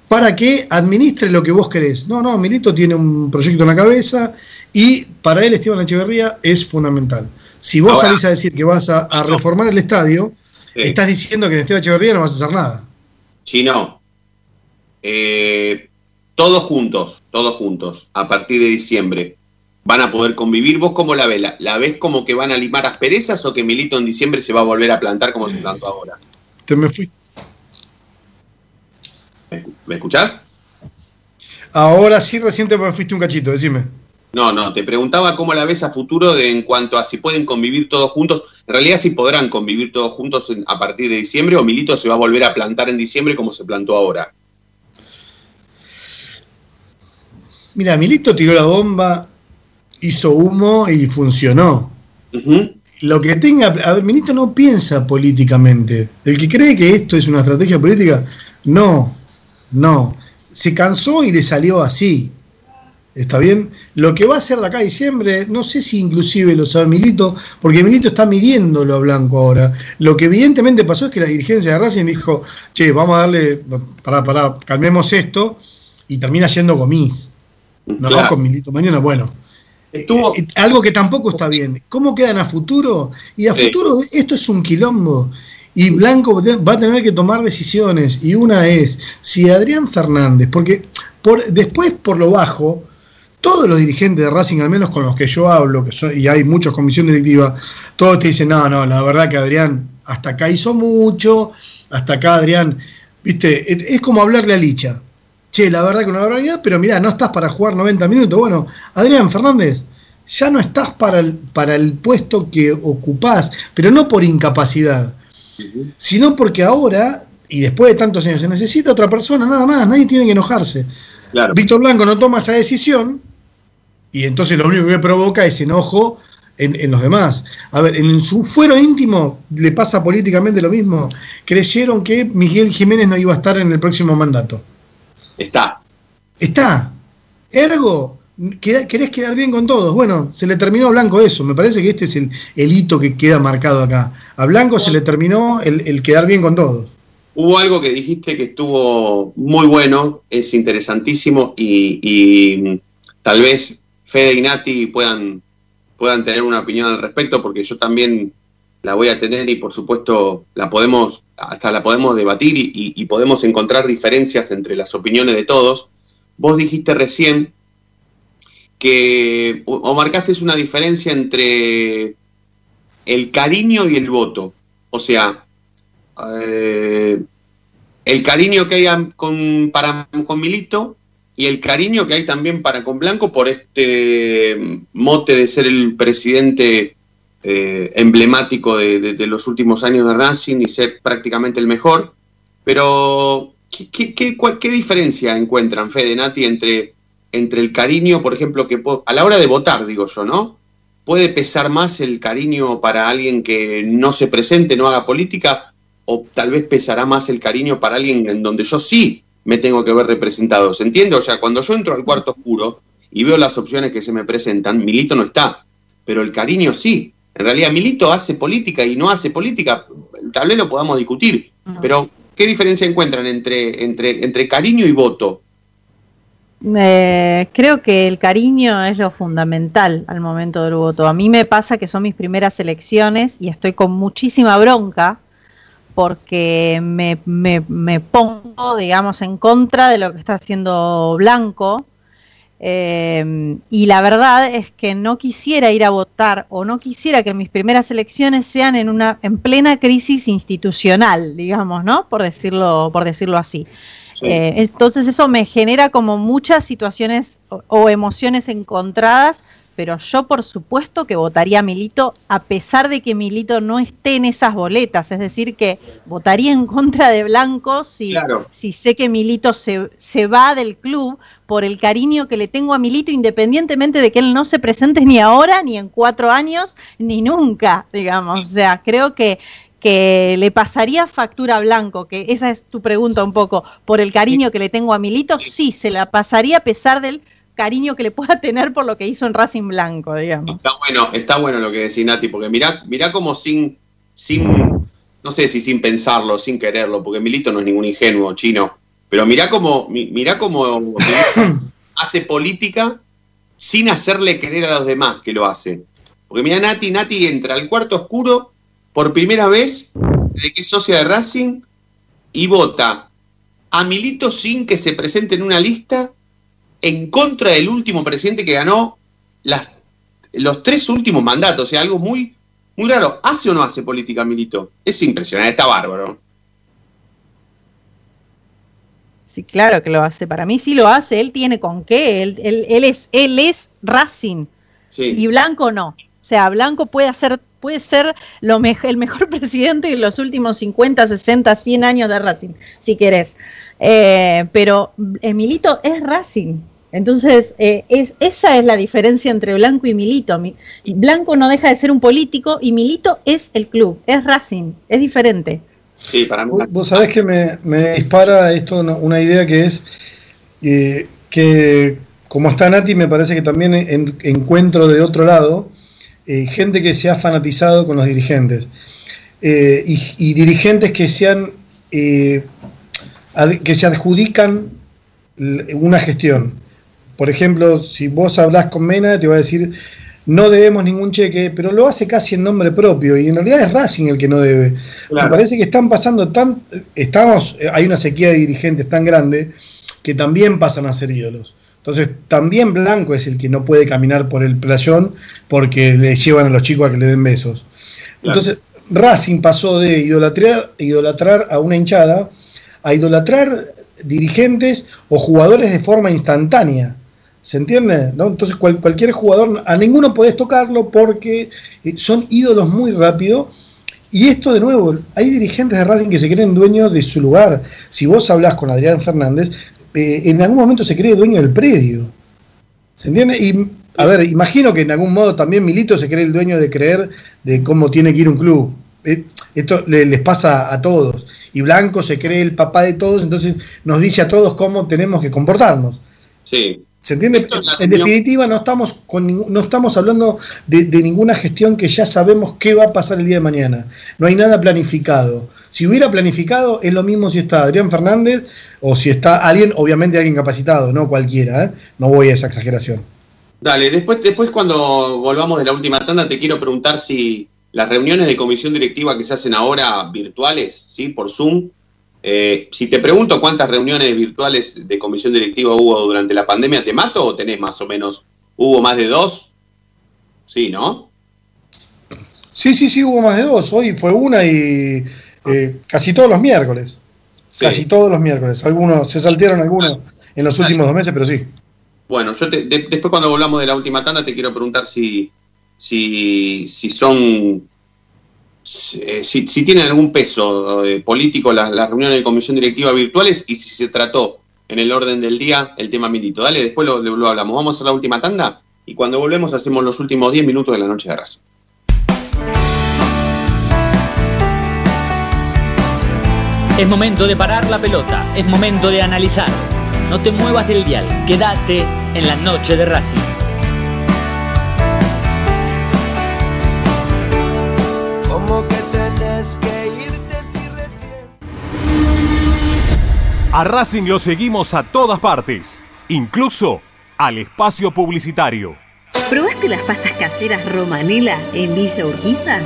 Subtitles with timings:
[0.09, 2.09] para que administre lo que vos querés.
[2.09, 4.35] No, no, Milito tiene un proyecto en la cabeza
[4.73, 7.29] y para él Esteban Echeverría es fundamental.
[7.61, 10.33] Si vos Ahora, salís a decir que vas a, a reformar el estadio,
[10.75, 10.83] sí.
[10.83, 12.85] estás diciendo que en Esteban Echeverría no vas a hacer nada.
[13.45, 14.02] Chino,
[15.03, 15.89] eh,
[16.35, 19.37] todos juntos, todos juntos, a partir de diciembre,
[19.85, 20.79] van a poder convivir.
[20.79, 21.41] ¿Vos cómo la ves?
[21.41, 24.53] ¿La, ¿La, ves como que van a limar asperezas o que Milito en diciembre se
[24.53, 26.19] va a volver a plantar como se plantó ahora?
[26.65, 27.11] Te me fui.
[29.87, 30.39] ¿Me escuchás?
[31.73, 33.85] Ahora sí, recién te me fuiste un cachito, decime.
[34.33, 37.45] No, no, te preguntaba cómo la ves a futuro de, en cuanto a si pueden
[37.45, 38.63] convivir todos juntos.
[38.67, 42.09] En realidad, si podrán convivir todos juntos en, a partir de diciembre o Milito se
[42.09, 44.33] va a volver a plantar en diciembre como se plantó ahora.
[47.75, 49.29] Mira, Milito tiró la bomba,
[50.01, 51.91] hizo humo y funcionó.
[52.33, 52.75] Uh -huh.
[53.03, 53.69] Lo que tenga.
[53.69, 56.09] A ver, Milito no piensa políticamente.
[56.25, 58.25] El que cree que esto es una estrategia política,
[58.65, 59.15] no,
[59.73, 60.17] no.
[60.53, 62.31] Se cansó y le salió así.
[63.15, 63.71] ¿Está bien?
[63.95, 66.87] Lo que va a hacer de acá a diciembre, no sé si inclusive lo sabe
[66.87, 69.71] Milito, porque Milito está midiéndolo a Blanco ahora.
[69.99, 72.41] Lo que evidentemente pasó es que la dirigencia de Racing dijo,
[72.73, 73.61] che, vamos a darle,
[74.03, 75.59] para, para, calmemos esto,
[76.09, 77.33] y termina yendo Gomis.
[77.87, 78.29] No claro.
[78.29, 79.31] con Milito mañana, bueno.
[79.93, 80.35] Estuvo...
[80.37, 81.83] Eh, algo que tampoco está bien.
[81.89, 83.11] ¿Cómo quedan a futuro?
[83.37, 83.67] Y a sí.
[83.67, 85.31] futuro esto es un quilombo.
[85.75, 88.21] Y Blanco va a tener que tomar decisiones.
[88.23, 90.83] Y una es, si Adrián Fernández, porque
[91.23, 92.83] por, después por lo bajo,
[93.41, 96.29] todos los dirigentes de Racing, al menos con los que yo hablo, que son, y
[96.29, 97.55] hay muchos comisión directiva,
[97.97, 101.53] todos te dicen, no, no, la verdad que Adrián hasta acá hizo mucho,
[101.91, 102.79] hasta acá Adrián,
[103.23, 105.03] viste, es como hablarle a Licha.
[105.53, 108.39] Che, la verdad que una barbaridad, pero mirá, no estás para jugar 90 minutos.
[108.39, 109.85] Bueno, Adrián Fernández,
[110.27, 115.15] ya no estás para el, para el puesto que ocupás, pero no por incapacidad,
[115.59, 115.93] uh -huh.
[115.99, 120.07] sino porque ahora, y después de tantos años, se necesita otra persona, nada más, nadie
[120.07, 120.87] tiene que enojarse.
[121.33, 121.53] Claro.
[121.53, 123.21] Víctor Blanco no toma esa decisión,
[124.11, 126.17] y entonces lo único que provoca es enojo
[126.57, 127.45] en, en, los demás.
[127.73, 131.11] A ver, en su fuero íntimo le pasa políticamente lo mismo.
[131.45, 134.63] Creyeron que Miguel Jiménez no iba a estar en el próximo mandato.
[135.39, 135.81] Está.
[136.39, 136.93] Está.
[137.51, 138.19] Ergo,
[138.61, 139.95] querés quedar bien con todos.
[139.95, 141.45] Bueno, se le terminó a Blanco eso.
[141.45, 144.13] Me parece que este es el, el hito que queda marcado acá.
[144.37, 146.91] A Blanco se le terminó el, el quedar bien con todos.
[147.35, 152.81] Hubo algo que dijiste que estuvo muy bueno, es interesantísimo y, y
[153.23, 155.41] tal vez Fede y Nati puedan,
[155.97, 158.35] puedan tener una opinión al respecto, porque yo también
[158.83, 163.45] la voy a tener y por supuesto la podemos, hasta la podemos debatir y, podemos
[163.45, 165.91] encontrar diferencias entre las opiniones de todos.
[166.37, 167.53] Vos dijiste recién
[168.79, 172.17] que, o marcaste una diferencia entre
[173.07, 174.55] el cariño y el voto.
[174.91, 175.45] O sea,
[176.41, 177.23] eh,
[178.05, 179.73] el cariño que hay con,
[180.25, 180.97] con Milito
[181.37, 185.97] y el cariño que hay también para con Blanco por este mote de ser el
[185.97, 186.97] presidente
[187.43, 192.15] eh, emblemático de, los últimos años de Racing y ser prácticamente el mejor.
[192.65, 196.95] Pero, ¿qué, qué, qué, cuál, qué diferencia encuentran, Fede Nati, entre,
[197.33, 200.59] entre el cariño, por ejemplo, que a la hora de votar, digo yo, ¿no?
[201.05, 205.73] ¿Puede pesar más el cariño para alguien que no se presente, no haga política,
[206.05, 209.85] o tal vez pesará más el cariño para alguien en donde yo sí me tengo
[209.85, 210.73] que ver representado.
[210.75, 211.17] ¿Se entiende?
[211.17, 212.81] O sea, cuando yo entro al cuarto oscuro
[213.11, 215.65] y veo las opciones que se me presentan, Milito no está,
[216.05, 217.13] pero el cariño sí.
[217.35, 219.87] En realidad, Milito hace política y no hace política,
[220.33, 225.41] tal vez lo podamos discutir, pero ¿qué diferencia encuentran entre, entre, entre cariño y voto?
[226.65, 231.09] Eh, creo que el cariño es lo fundamental al momento del voto.
[231.09, 235.19] A mí me pasa que son mis primeras elecciones y estoy con muchísima bronca
[235.95, 241.85] porque me, me, me pongo, digamos, en contra de lo que está haciendo Blanco.
[242.65, 247.35] Eh, y la verdad es que no quisiera ir a votar o no quisiera que
[247.35, 252.09] mis primeras elecciones sean en una en plena crisis institucional, digamos, ¿no?
[252.09, 253.67] Por decirlo, por decirlo así.
[254.23, 259.43] Eh, entonces eso me genera como muchas situaciones o, o emociones encontradas
[259.77, 264.17] pero yo por supuesto que votaría a Milito a pesar de que Milito no esté
[264.17, 268.15] en esas boletas, es decir, que votaría en contra de Blanco si,
[268.51, 272.73] si sé que Milito se, se va del club por el cariño que le tengo
[272.73, 276.77] a Milito, independientemente de que él no se presente ni ahora, ni en cuatro años,
[276.99, 278.47] ni nunca, digamos.
[278.47, 279.39] O sea, creo que,
[279.79, 284.13] que le pasaría factura a Blanco, que esa es tu pregunta un poco, por el
[284.13, 287.23] cariño que le tengo a Milito, sí, se la pasaría a pesar del
[287.55, 290.57] cariño que le pueda tener por lo que hizo en Racing Blanco, digamos.
[290.57, 293.79] Está bueno, está bueno lo que decís, Nati, porque mirá, mirá como sin,
[294.15, 294.45] sin,
[295.23, 298.77] no sé si sin pensarlo, sin quererlo, porque Milito no es ningún ingenuo chino,
[299.09, 300.97] pero mirá como, mirá como
[301.97, 303.01] hace política
[303.57, 305.85] sin hacerle querer a los demás que lo hace.
[306.29, 308.53] Porque mira, Nati, Nati entra al cuarto oscuro
[308.93, 309.93] por primera vez
[310.33, 311.61] desde que es socia de Racing
[312.33, 313.11] y vota
[313.71, 316.13] a Milito sin que se presente en una lista
[316.83, 318.99] en contra del último presidente que ganó
[319.45, 319.71] las,
[320.35, 321.65] los tres últimos mandatos.
[321.65, 322.35] O sea, algo muy,
[322.77, 323.21] muy raro.
[323.23, 324.71] ¿Hace o no hace política Milito?
[324.85, 326.19] Es impresionante, está bárbaro.
[329.25, 330.27] Sí, claro que lo hace.
[330.27, 331.21] Para mí sí lo hace.
[331.21, 332.23] Él tiene con qué.
[332.23, 334.47] Él, él, él es, él es Racing.
[334.91, 335.15] Sí.
[335.17, 335.89] Y Blanco no.
[335.89, 340.59] O sea, Blanco puede hacer puede ser lo me el mejor presidente de los últimos
[340.59, 343.37] 50, 60, 100 años de Racing, si querés.
[343.79, 346.61] Eh, pero Emilito es Racing.
[346.93, 350.39] Entonces, eh, es, esa es la diferencia entre Blanco y Milito.
[350.39, 354.75] Mi, Blanco no deja de ser un político y Milito es el club, es Racing,
[354.91, 355.61] es diferente.
[356.03, 356.53] Sí, para mí.
[356.69, 359.85] Vos, sabés que me, me dispara esto una, idea que es
[360.61, 361.97] eh, que,
[362.29, 365.71] como está Nati, me parece que también en, encuentro de otro lado
[366.27, 368.69] eh, gente que se ha fanatizado con los dirigentes
[369.41, 371.53] eh, y, y, dirigentes que se, han,
[373.35, 374.69] ad, que se adjudican
[375.75, 376.62] una gestión.
[377.23, 379.71] Por ejemplo, si vos hablás con Mena, te va a decir,
[380.27, 383.73] no debemos ningún cheque, pero lo hace casi en nombre propio y en realidad es
[383.73, 384.75] Racing el que no debe.
[385.07, 385.29] Claro.
[385.29, 386.63] Me parece que están pasando tan,
[386.97, 389.53] estamos, hay una sequía de dirigentes tan grande
[390.03, 391.55] que también pasan a ser ídolos.
[391.77, 395.15] Entonces, también Blanco es el que no puede caminar por el playón
[395.47, 397.65] porque le llevan a los chicos a que le den besos.
[398.21, 398.37] Claro.
[398.41, 398.59] Entonces,
[398.91, 402.31] Racing pasó de idolatrar, idolatrar a una hinchada
[402.83, 406.97] a idolatrar dirigentes o jugadores de forma instantánea.
[407.43, 408.13] ¿Se entiende?
[408.15, 408.29] ¿No?
[408.29, 411.51] Entonces cual, cualquier jugador, a ninguno podés tocarlo porque
[411.97, 413.51] son ídolos muy rápido.
[414.13, 417.63] Y esto de nuevo, hay dirigentes de Racing que se creen dueños de su lugar.
[417.89, 419.51] Si vos hablás con Adrián Fernández,
[419.95, 422.09] eh, en algún momento se cree dueño del predio.
[422.95, 423.37] ¿Se entiende?
[423.39, 426.71] Y a ver, imagino que en algún modo también Milito se cree el dueño de
[426.71, 427.11] creer
[427.43, 428.75] de cómo tiene que ir un club.
[429.05, 429.25] Eh,
[429.55, 431.27] esto le, les pasa a todos.
[431.53, 435.21] Y Blanco se cree el papá de todos, entonces nos dice a todos cómo tenemos
[435.21, 436.01] que comportarnos.
[436.45, 436.85] Sí.
[437.03, 437.49] ¿Se entiende?
[437.81, 440.39] En definitiva, no estamos, con, no estamos hablando
[440.69, 443.89] de, de, ninguna gestión que ya sabemos qué va a pasar el día de mañana.
[444.19, 445.49] No hay nada planificado.
[445.69, 448.45] Si hubiera planificado, es lo mismo si está Adrián Fernández
[448.81, 451.65] o si está alguien, obviamente alguien capacitado, no cualquiera.
[451.65, 451.71] ¿eh?
[451.99, 453.03] No voy a esa exageración.
[453.61, 458.27] Dale, después, después cuando volvamos de la última tanda, te quiero preguntar si las reuniones
[458.27, 461.09] de comisión directiva que se hacen ahora virtuales, ¿sí?
[461.09, 461.69] por Zoom,
[462.23, 466.93] eh, si te pregunto cuántas reuniones virtuales de comisión directiva hubo durante la pandemia, ¿te
[466.93, 468.25] mato o tenés más o menos?
[468.57, 469.55] ¿Hubo más de dos?
[470.45, 471.11] Sí, ¿no?
[472.53, 473.73] Sí, sí, sí, hubo más de dos.
[473.73, 475.05] Hoy fue una y
[475.47, 476.99] eh, casi todos los miércoles.
[477.51, 477.65] Sí.
[477.65, 478.65] Casi todos los miércoles.
[478.65, 479.99] Algunos se saltearon algunos
[480.37, 481.45] en los últimos dos meses, pero sí.
[482.09, 485.33] Bueno, yo te, de, después cuando volvamos de la última tanda te quiero preguntar si,
[485.77, 487.69] si, si son
[488.63, 493.71] si, si, tienen algún peso eh, político las, reuniones de comisión directiva virtuales y si
[493.71, 494.39] se trató
[494.69, 496.43] en el orden del día el tema Milito.
[496.43, 497.57] Dale, después lo, lo hablamos.
[497.57, 500.87] Vamos a la última tanda y cuando volvemos hacemos los últimos 10 minutos de la
[500.87, 501.41] noche de raza.
[506.79, 509.49] Es momento de parar la pelota, es momento de analizar.
[510.11, 511.85] No te muevas del dial, quédate
[512.15, 513.42] en la noche de Racing.
[523.55, 526.81] A Racing lo seguimos a todas partes, incluso
[527.19, 528.79] al espacio publicitario.
[529.29, 532.61] ¿Probaste las pastas caseras Romanela en Villa Urquiza?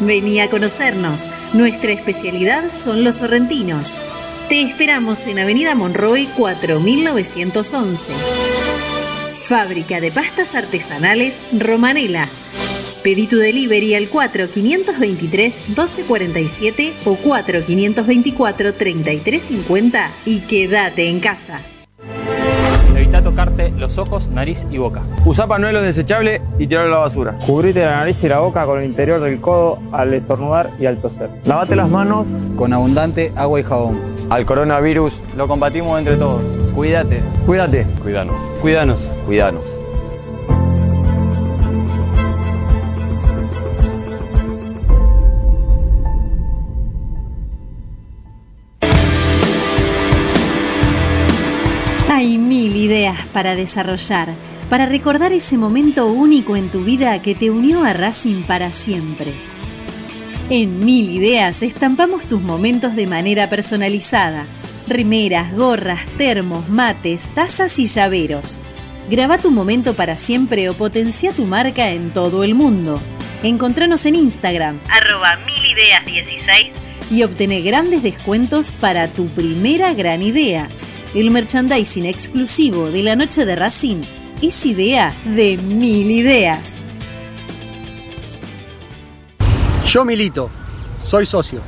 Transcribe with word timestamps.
Vení 0.00 0.40
a 0.40 0.48
conocernos. 0.48 1.28
Nuestra 1.52 1.92
especialidad 1.92 2.70
son 2.70 3.04
los 3.04 3.16
sorrentinos. 3.16 3.98
Te 4.48 4.62
esperamos 4.62 5.26
en 5.26 5.38
Avenida 5.38 5.74
Monroy 5.74 6.26
4911. 6.34 8.12
Fábrica 9.34 10.00
de 10.00 10.12
pastas 10.12 10.54
artesanales 10.54 11.42
Romanela. 11.52 12.26
Pedí 13.06 13.28
tu 13.28 13.38
delivery 13.38 13.94
al 13.94 14.10
4523-1247 14.10 16.92
o 17.04 17.16
4524-3350 17.16 20.10
y 20.24 20.40
quédate 20.40 21.08
en 21.08 21.20
casa. 21.20 21.60
Evita 22.96 23.22
tocarte 23.22 23.70
los 23.70 23.96
ojos, 23.98 24.26
nariz 24.30 24.66
y 24.72 24.78
boca. 24.78 25.02
Usa 25.24 25.46
panuelo 25.46 25.82
desechable 25.82 26.42
y 26.58 26.66
tirarlo 26.66 26.94
a 26.94 26.96
la 26.96 27.02
basura. 27.04 27.38
Cubrite 27.46 27.84
la 27.84 27.98
nariz 27.98 28.24
y 28.24 28.28
la 28.28 28.40
boca 28.40 28.66
con 28.66 28.80
el 28.80 28.86
interior 28.86 29.20
del 29.20 29.40
codo 29.40 29.78
al 29.92 30.12
estornudar 30.12 30.72
y 30.80 30.86
al 30.86 30.98
toser. 30.98 31.30
Lavate 31.44 31.76
las 31.76 31.88
manos 31.88 32.30
Con 32.56 32.72
abundante 32.72 33.32
agua 33.36 33.60
y 33.60 33.62
jabón. 33.62 34.00
Al 34.30 34.44
coronavirus, 34.44 35.20
Lo 35.36 35.46
combatimos 35.46 35.96
entre 36.00 36.16
todos. 36.16 36.44
Cuídate. 36.74 37.22
cuídate. 37.46 37.86
Cuídanos. 38.02 38.34
Cuídanos. 38.60 38.98
Cuídanos. 39.26 39.85
Ideas 52.86 53.18
para 53.32 53.56
desarrollar, 53.56 54.28
para 54.70 54.86
recordar 54.86 55.32
ese 55.32 55.58
momento 55.58 56.06
único 56.06 56.56
en 56.56 56.70
tu 56.70 56.84
vida 56.84 57.20
que 57.20 57.34
te 57.34 57.50
unió 57.50 57.84
a 57.84 57.92
Racing 57.92 58.44
para 58.44 58.70
siempre. 58.70 59.34
En 60.50 60.84
Mil 60.84 61.10
Ideas 61.10 61.62
estampamos 61.62 62.26
tus 62.26 62.40
momentos 62.40 62.94
de 62.94 63.08
manera 63.08 63.50
personalizada. 63.50 64.46
Rimeras, 64.86 65.52
gorras, 65.52 66.06
termos, 66.16 66.68
mates, 66.68 67.28
tazas 67.34 67.78
y 67.80 67.86
llaveros. 67.86 68.58
Graba 69.10 69.38
tu 69.38 69.50
momento 69.50 69.94
para 69.94 70.16
siempre 70.16 70.68
o 70.68 70.76
potencia 70.76 71.32
tu 71.32 71.44
marca 71.44 71.90
en 71.90 72.12
todo 72.12 72.44
el 72.44 72.54
mundo. 72.54 73.02
Encontranos 73.42 74.06
en 74.06 74.14
Instagram, 74.14 74.78
arroba 74.88 75.38
milideas16 75.44 76.70
y 77.10 77.24
obtené 77.24 77.62
grandes 77.62 78.04
descuentos 78.04 78.70
para 78.70 79.08
tu 79.08 79.26
primera 79.28 79.92
gran 79.94 80.22
idea. 80.22 80.68
El 81.14 81.30
merchandising 81.30 82.06
exclusivo 82.06 82.90
de 82.90 83.02
la 83.02 83.16
noche 83.16 83.46
de 83.46 83.56
Racing 83.56 84.02
es 84.42 84.66
idea 84.66 85.16
de 85.24 85.56
mil 85.58 86.10
ideas. 86.10 86.82
Yo 89.86 90.04
milito. 90.04 90.50
Soy 91.00 91.24
socio. 91.24 91.60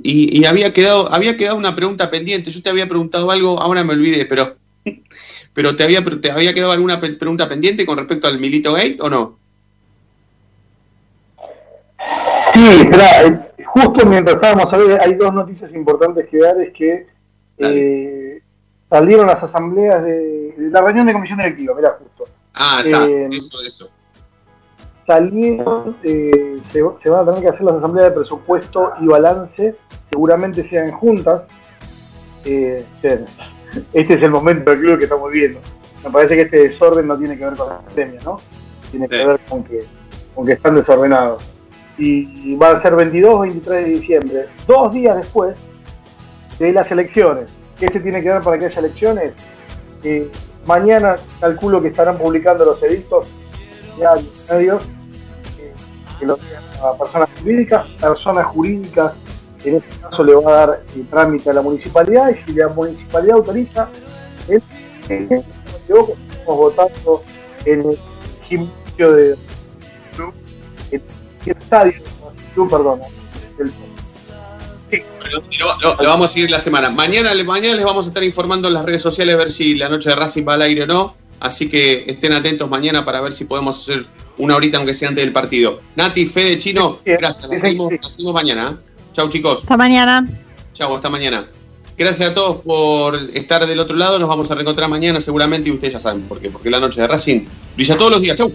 y, 0.03 0.41
y 0.41 0.45
había, 0.47 0.73
quedado, 0.73 1.13
había 1.13 1.37
quedado 1.37 1.57
una 1.57 1.75
pregunta 1.75 2.11
pendiente. 2.11 2.51
Yo 2.51 2.63
te 2.63 2.71
había 2.71 2.89
preguntado 2.89 3.31
algo, 3.31 3.61
ahora 3.61 3.85
me 3.85 3.93
olvidé, 3.93 4.25
pero, 4.27 4.57
pero 5.55 5.77
te, 5.77 5.85
había, 5.85 6.03
te 6.03 6.31
había 6.31 6.55
quedado 6.55 6.73
alguna 6.73 7.01
pregunta 7.01 7.49
pendiente 7.49 7.85
con 7.85 7.99
respecto 7.99 8.29
al 8.29 8.39
Milito 8.39 8.73
Gate 8.73 8.97
o 9.01 9.11
no? 9.11 9.39
Sí, 12.55 12.65
espera, 12.81 13.27
eh, 13.27 13.65
justo 13.67 14.07
mientras 14.07 14.37
estábamos 14.37 14.73
hablando, 14.73 14.99
hay 15.03 15.15
dos 15.15 15.35
noticias 15.35 15.71
importantes 15.75 16.27
que 16.31 16.39
dar, 16.39 16.59
es 16.61 16.73
que 16.73 17.07
eh, 17.59 18.41
salieron 18.89 19.27
las 19.27 19.43
asambleas 19.43 20.03
de, 20.03 20.55
de 20.57 20.71
la 20.71 20.81
reunión 20.81 21.07
de 21.07 21.13
comisión 21.13 21.39
directiva, 21.39 21.75
mira 21.75 21.99
justo. 21.99 22.25
Ah, 22.55 22.81
está, 22.83 23.05
Eh, 23.07 23.29
eso, 23.31 23.61
eso. 23.63 23.91
Salieron, 25.07 25.97
eh, 26.03 26.57
se, 26.71 26.81
se 27.03 27.11
van 27.11 27.21
a 27.21 27.25
tener 27.27 27.41
que 27.41 27.49
hacer 27.49 27.63
las 27.63 27.77
asambleas 27.77 28.11
de 28.11 28.17
presupuesto 28.17 28.93
y 29.01 29.07
balance, 29.07 29.77
seguramente 30.11 30.69
sean 30.69 30.91
juntas. 30.93 31.43
Eh, 32.45 32.85
este 33.93 34.15
es 34.15 34.23
el 34.23 34.31
momento 34.31 34.71
del 34.71 34.81
club 34.81 34.99
que 34.99 35.05
estamos 35.05 35.31
viendo. 35.31 35.61
Me 36.05 36.11
parece 36.11 36.35
que 36.35 36.43
este 36.43 36.69
desorden 36.69 37.07
no 37.07 37.17
tiene 37.19 37.37
que 37.37 37.45
ver 37.45 37.55
con 37.55 37.69
la 37.69 37.79
pandemia, 37.79 38.21
¿no? 38.25 38.41
Tiene 38.91 39.09
que 39.09 39.27
ver 39.27 39.41
con 39.49 39.65
que, 39.65 39.85
con 40.35 40.47
que 40.47 40.53
están 40.53 40.75
desordenados. 40.75 41.43
Y 41.99 42.55
va 42.57 42.73
a 42.73 42.83
ser 42.83 42.95
22 42.95 43.41
23 43.41 43.85
de 43.85 43.91
diciembre, 43.91 44.47
dos 44.67 44.93
días 44.93 45.17
después 45.17 45.57
de 46.59 46.73
las 46.73 46.91
elecciones. 46.91 47.55
¿Qué 47.79 47.89
se 47.89 48.01
tiene 48.01 48.23
que 48.23 48.29
dar 48.29 48.43
para 48.43 48.59
que 48.59 48.67
haya 48.67 48.81
elecciones? 48.81 49.33
Eh, 50.05 50.31
mañana 50.67 51.17
calculo 51.41 51.81
que 51.81 51.89
estarán 51.89 52.19
publicando 52.19 52.65
los 52.65 52.83
edictos 52.83 53.29
ya 53.99 54.15
eh, 54.15 54.79
que 56.19 56.27
lo 56.27 56.37
digan 56.37 56.63
a 56.83 56.97
personas 56.99 57.29
jurídicas, 57.41 57.89
personas 58.01 58.47
jurídicas 58.47 59.13
en 59.65 59.77
este 59.77 59.97
caso 60.01 60.23
le 60.23 60.35
va 60.35 60.51
a 60.63 60.67
dar 60.67 60.83
eh, 60.97 61.05
trámite 61.11 61.51
a 61.51 61.55
la 61.55 61.63
municipalidad 61.63 62.31
y 62.31 62.45
si 62.45 62.53
la 62.57 62.69
municipalidad 62.69 63.37
autoriza 63.37 63.89
el 64.49 64.63
el- 65.09 65.29
me 65.29 65.45
equivoco, 65.85 66.17
estamos 66.31 66.57
votando 66.59 67.23
en 67.65 67.81
el 67.81 67.99
gimnasio 68.49 69.13
de 69.13 69.37
el, 70.91 71.03
el 71.47 71.53
estadio 71.53 71.93
club, 72.55 72.71
perdón 72.71 73.01
el- 73.59 73.73
Lo, 75.59 75.79
lo- 75.81 75.97
lo 76.03 76.09
vamos 76.09 76.31
a 76.31 76.33
seguir 76.33 76.51
la 76.51 76.61
semana. 76.61 76.89
Mañana, 76.91 77.33
mañana 77.45 77.75
les 77.75 77.85
vamos 77.85 78.05
a 78.07 78.09
estar 78.09 78.23
informando 78.23 78.69
en 78.69 78.75
las 78.75 78.85
redes 78.85 79.03
sociales 79.03 79.35
a 79.35 79.39
ver 79.39 79.51
si 79.51 79.77
la 79.77 79.89
noche 79.89 80.11
de 80.11 80.15
Racing 80.17 80.47
va 80.47 80.55
al 80.55 80.63
aire 80.63 80.85
o 80.85 80.87
no. 80.87 81.17
Así 81.41 81.69
que 81.69 82.05
estén 82.07 82.33
atentos 82.33 82.69
mañana 82.69 83.05
para 83.05 83.21
ver 83.21 83.33
si 83.33 83.45
podemos 83.45 83.79
hacer 83.79 84.07
una 84.39 84.57
horita, 84.57 84.79
aunque 84.79 84.95
sea 84.95 85.09
antes 85.09 85.25
del 85.25 85.33
partido. 85.33 85.79
Nati, 85.97 86.27
Fede, 86.27 86.59
Chino, 86.59 87.01
gracias. 87.05 87.49
Nos 87.51 87.61
seguimos 87.61 88.35
mañana. 88.35 88.75
¿eh? 88.75 88.93
Chau, 89.13 89.29
chicos. 89.29 89.61
Hasta 89.61 89.77
mañana. 89.77 90.27
Chau, 90.73 90.95
hasta 90.95 91.09
mañana. 91.09 91.49
Gracias 91.97 92.31
a 92.31 92.35
todos 92.35 92.61
por 92.63 93.17
estar 93.35 93.67
del 93.67 93.81
otro 93.81 93.97
lado. 93.97 94.19
Nos 94.19 94.29
vamos 94.29 94.51
a 94.51 94.55
reencontrar 94.55 94.91
mañana 94.91 95.21
seguramente 95.21 95.71
y 95.71 95.73
ustedes 95.73 95.95
ya 95.95 96.01
saben 96.01 96.23
por 96.23 96.41
qué. 96.41 96.51
Porque 96.51 96.69
la 96.69 96.79
noche 96.79 97.01
de 97.01 97.07
Racing 97.07 97.47
brilla 97.75 97.97
todos 97.97 98.13
los 98.13 98.21
días. 98.21 98.37
Chau. 98.37 98.53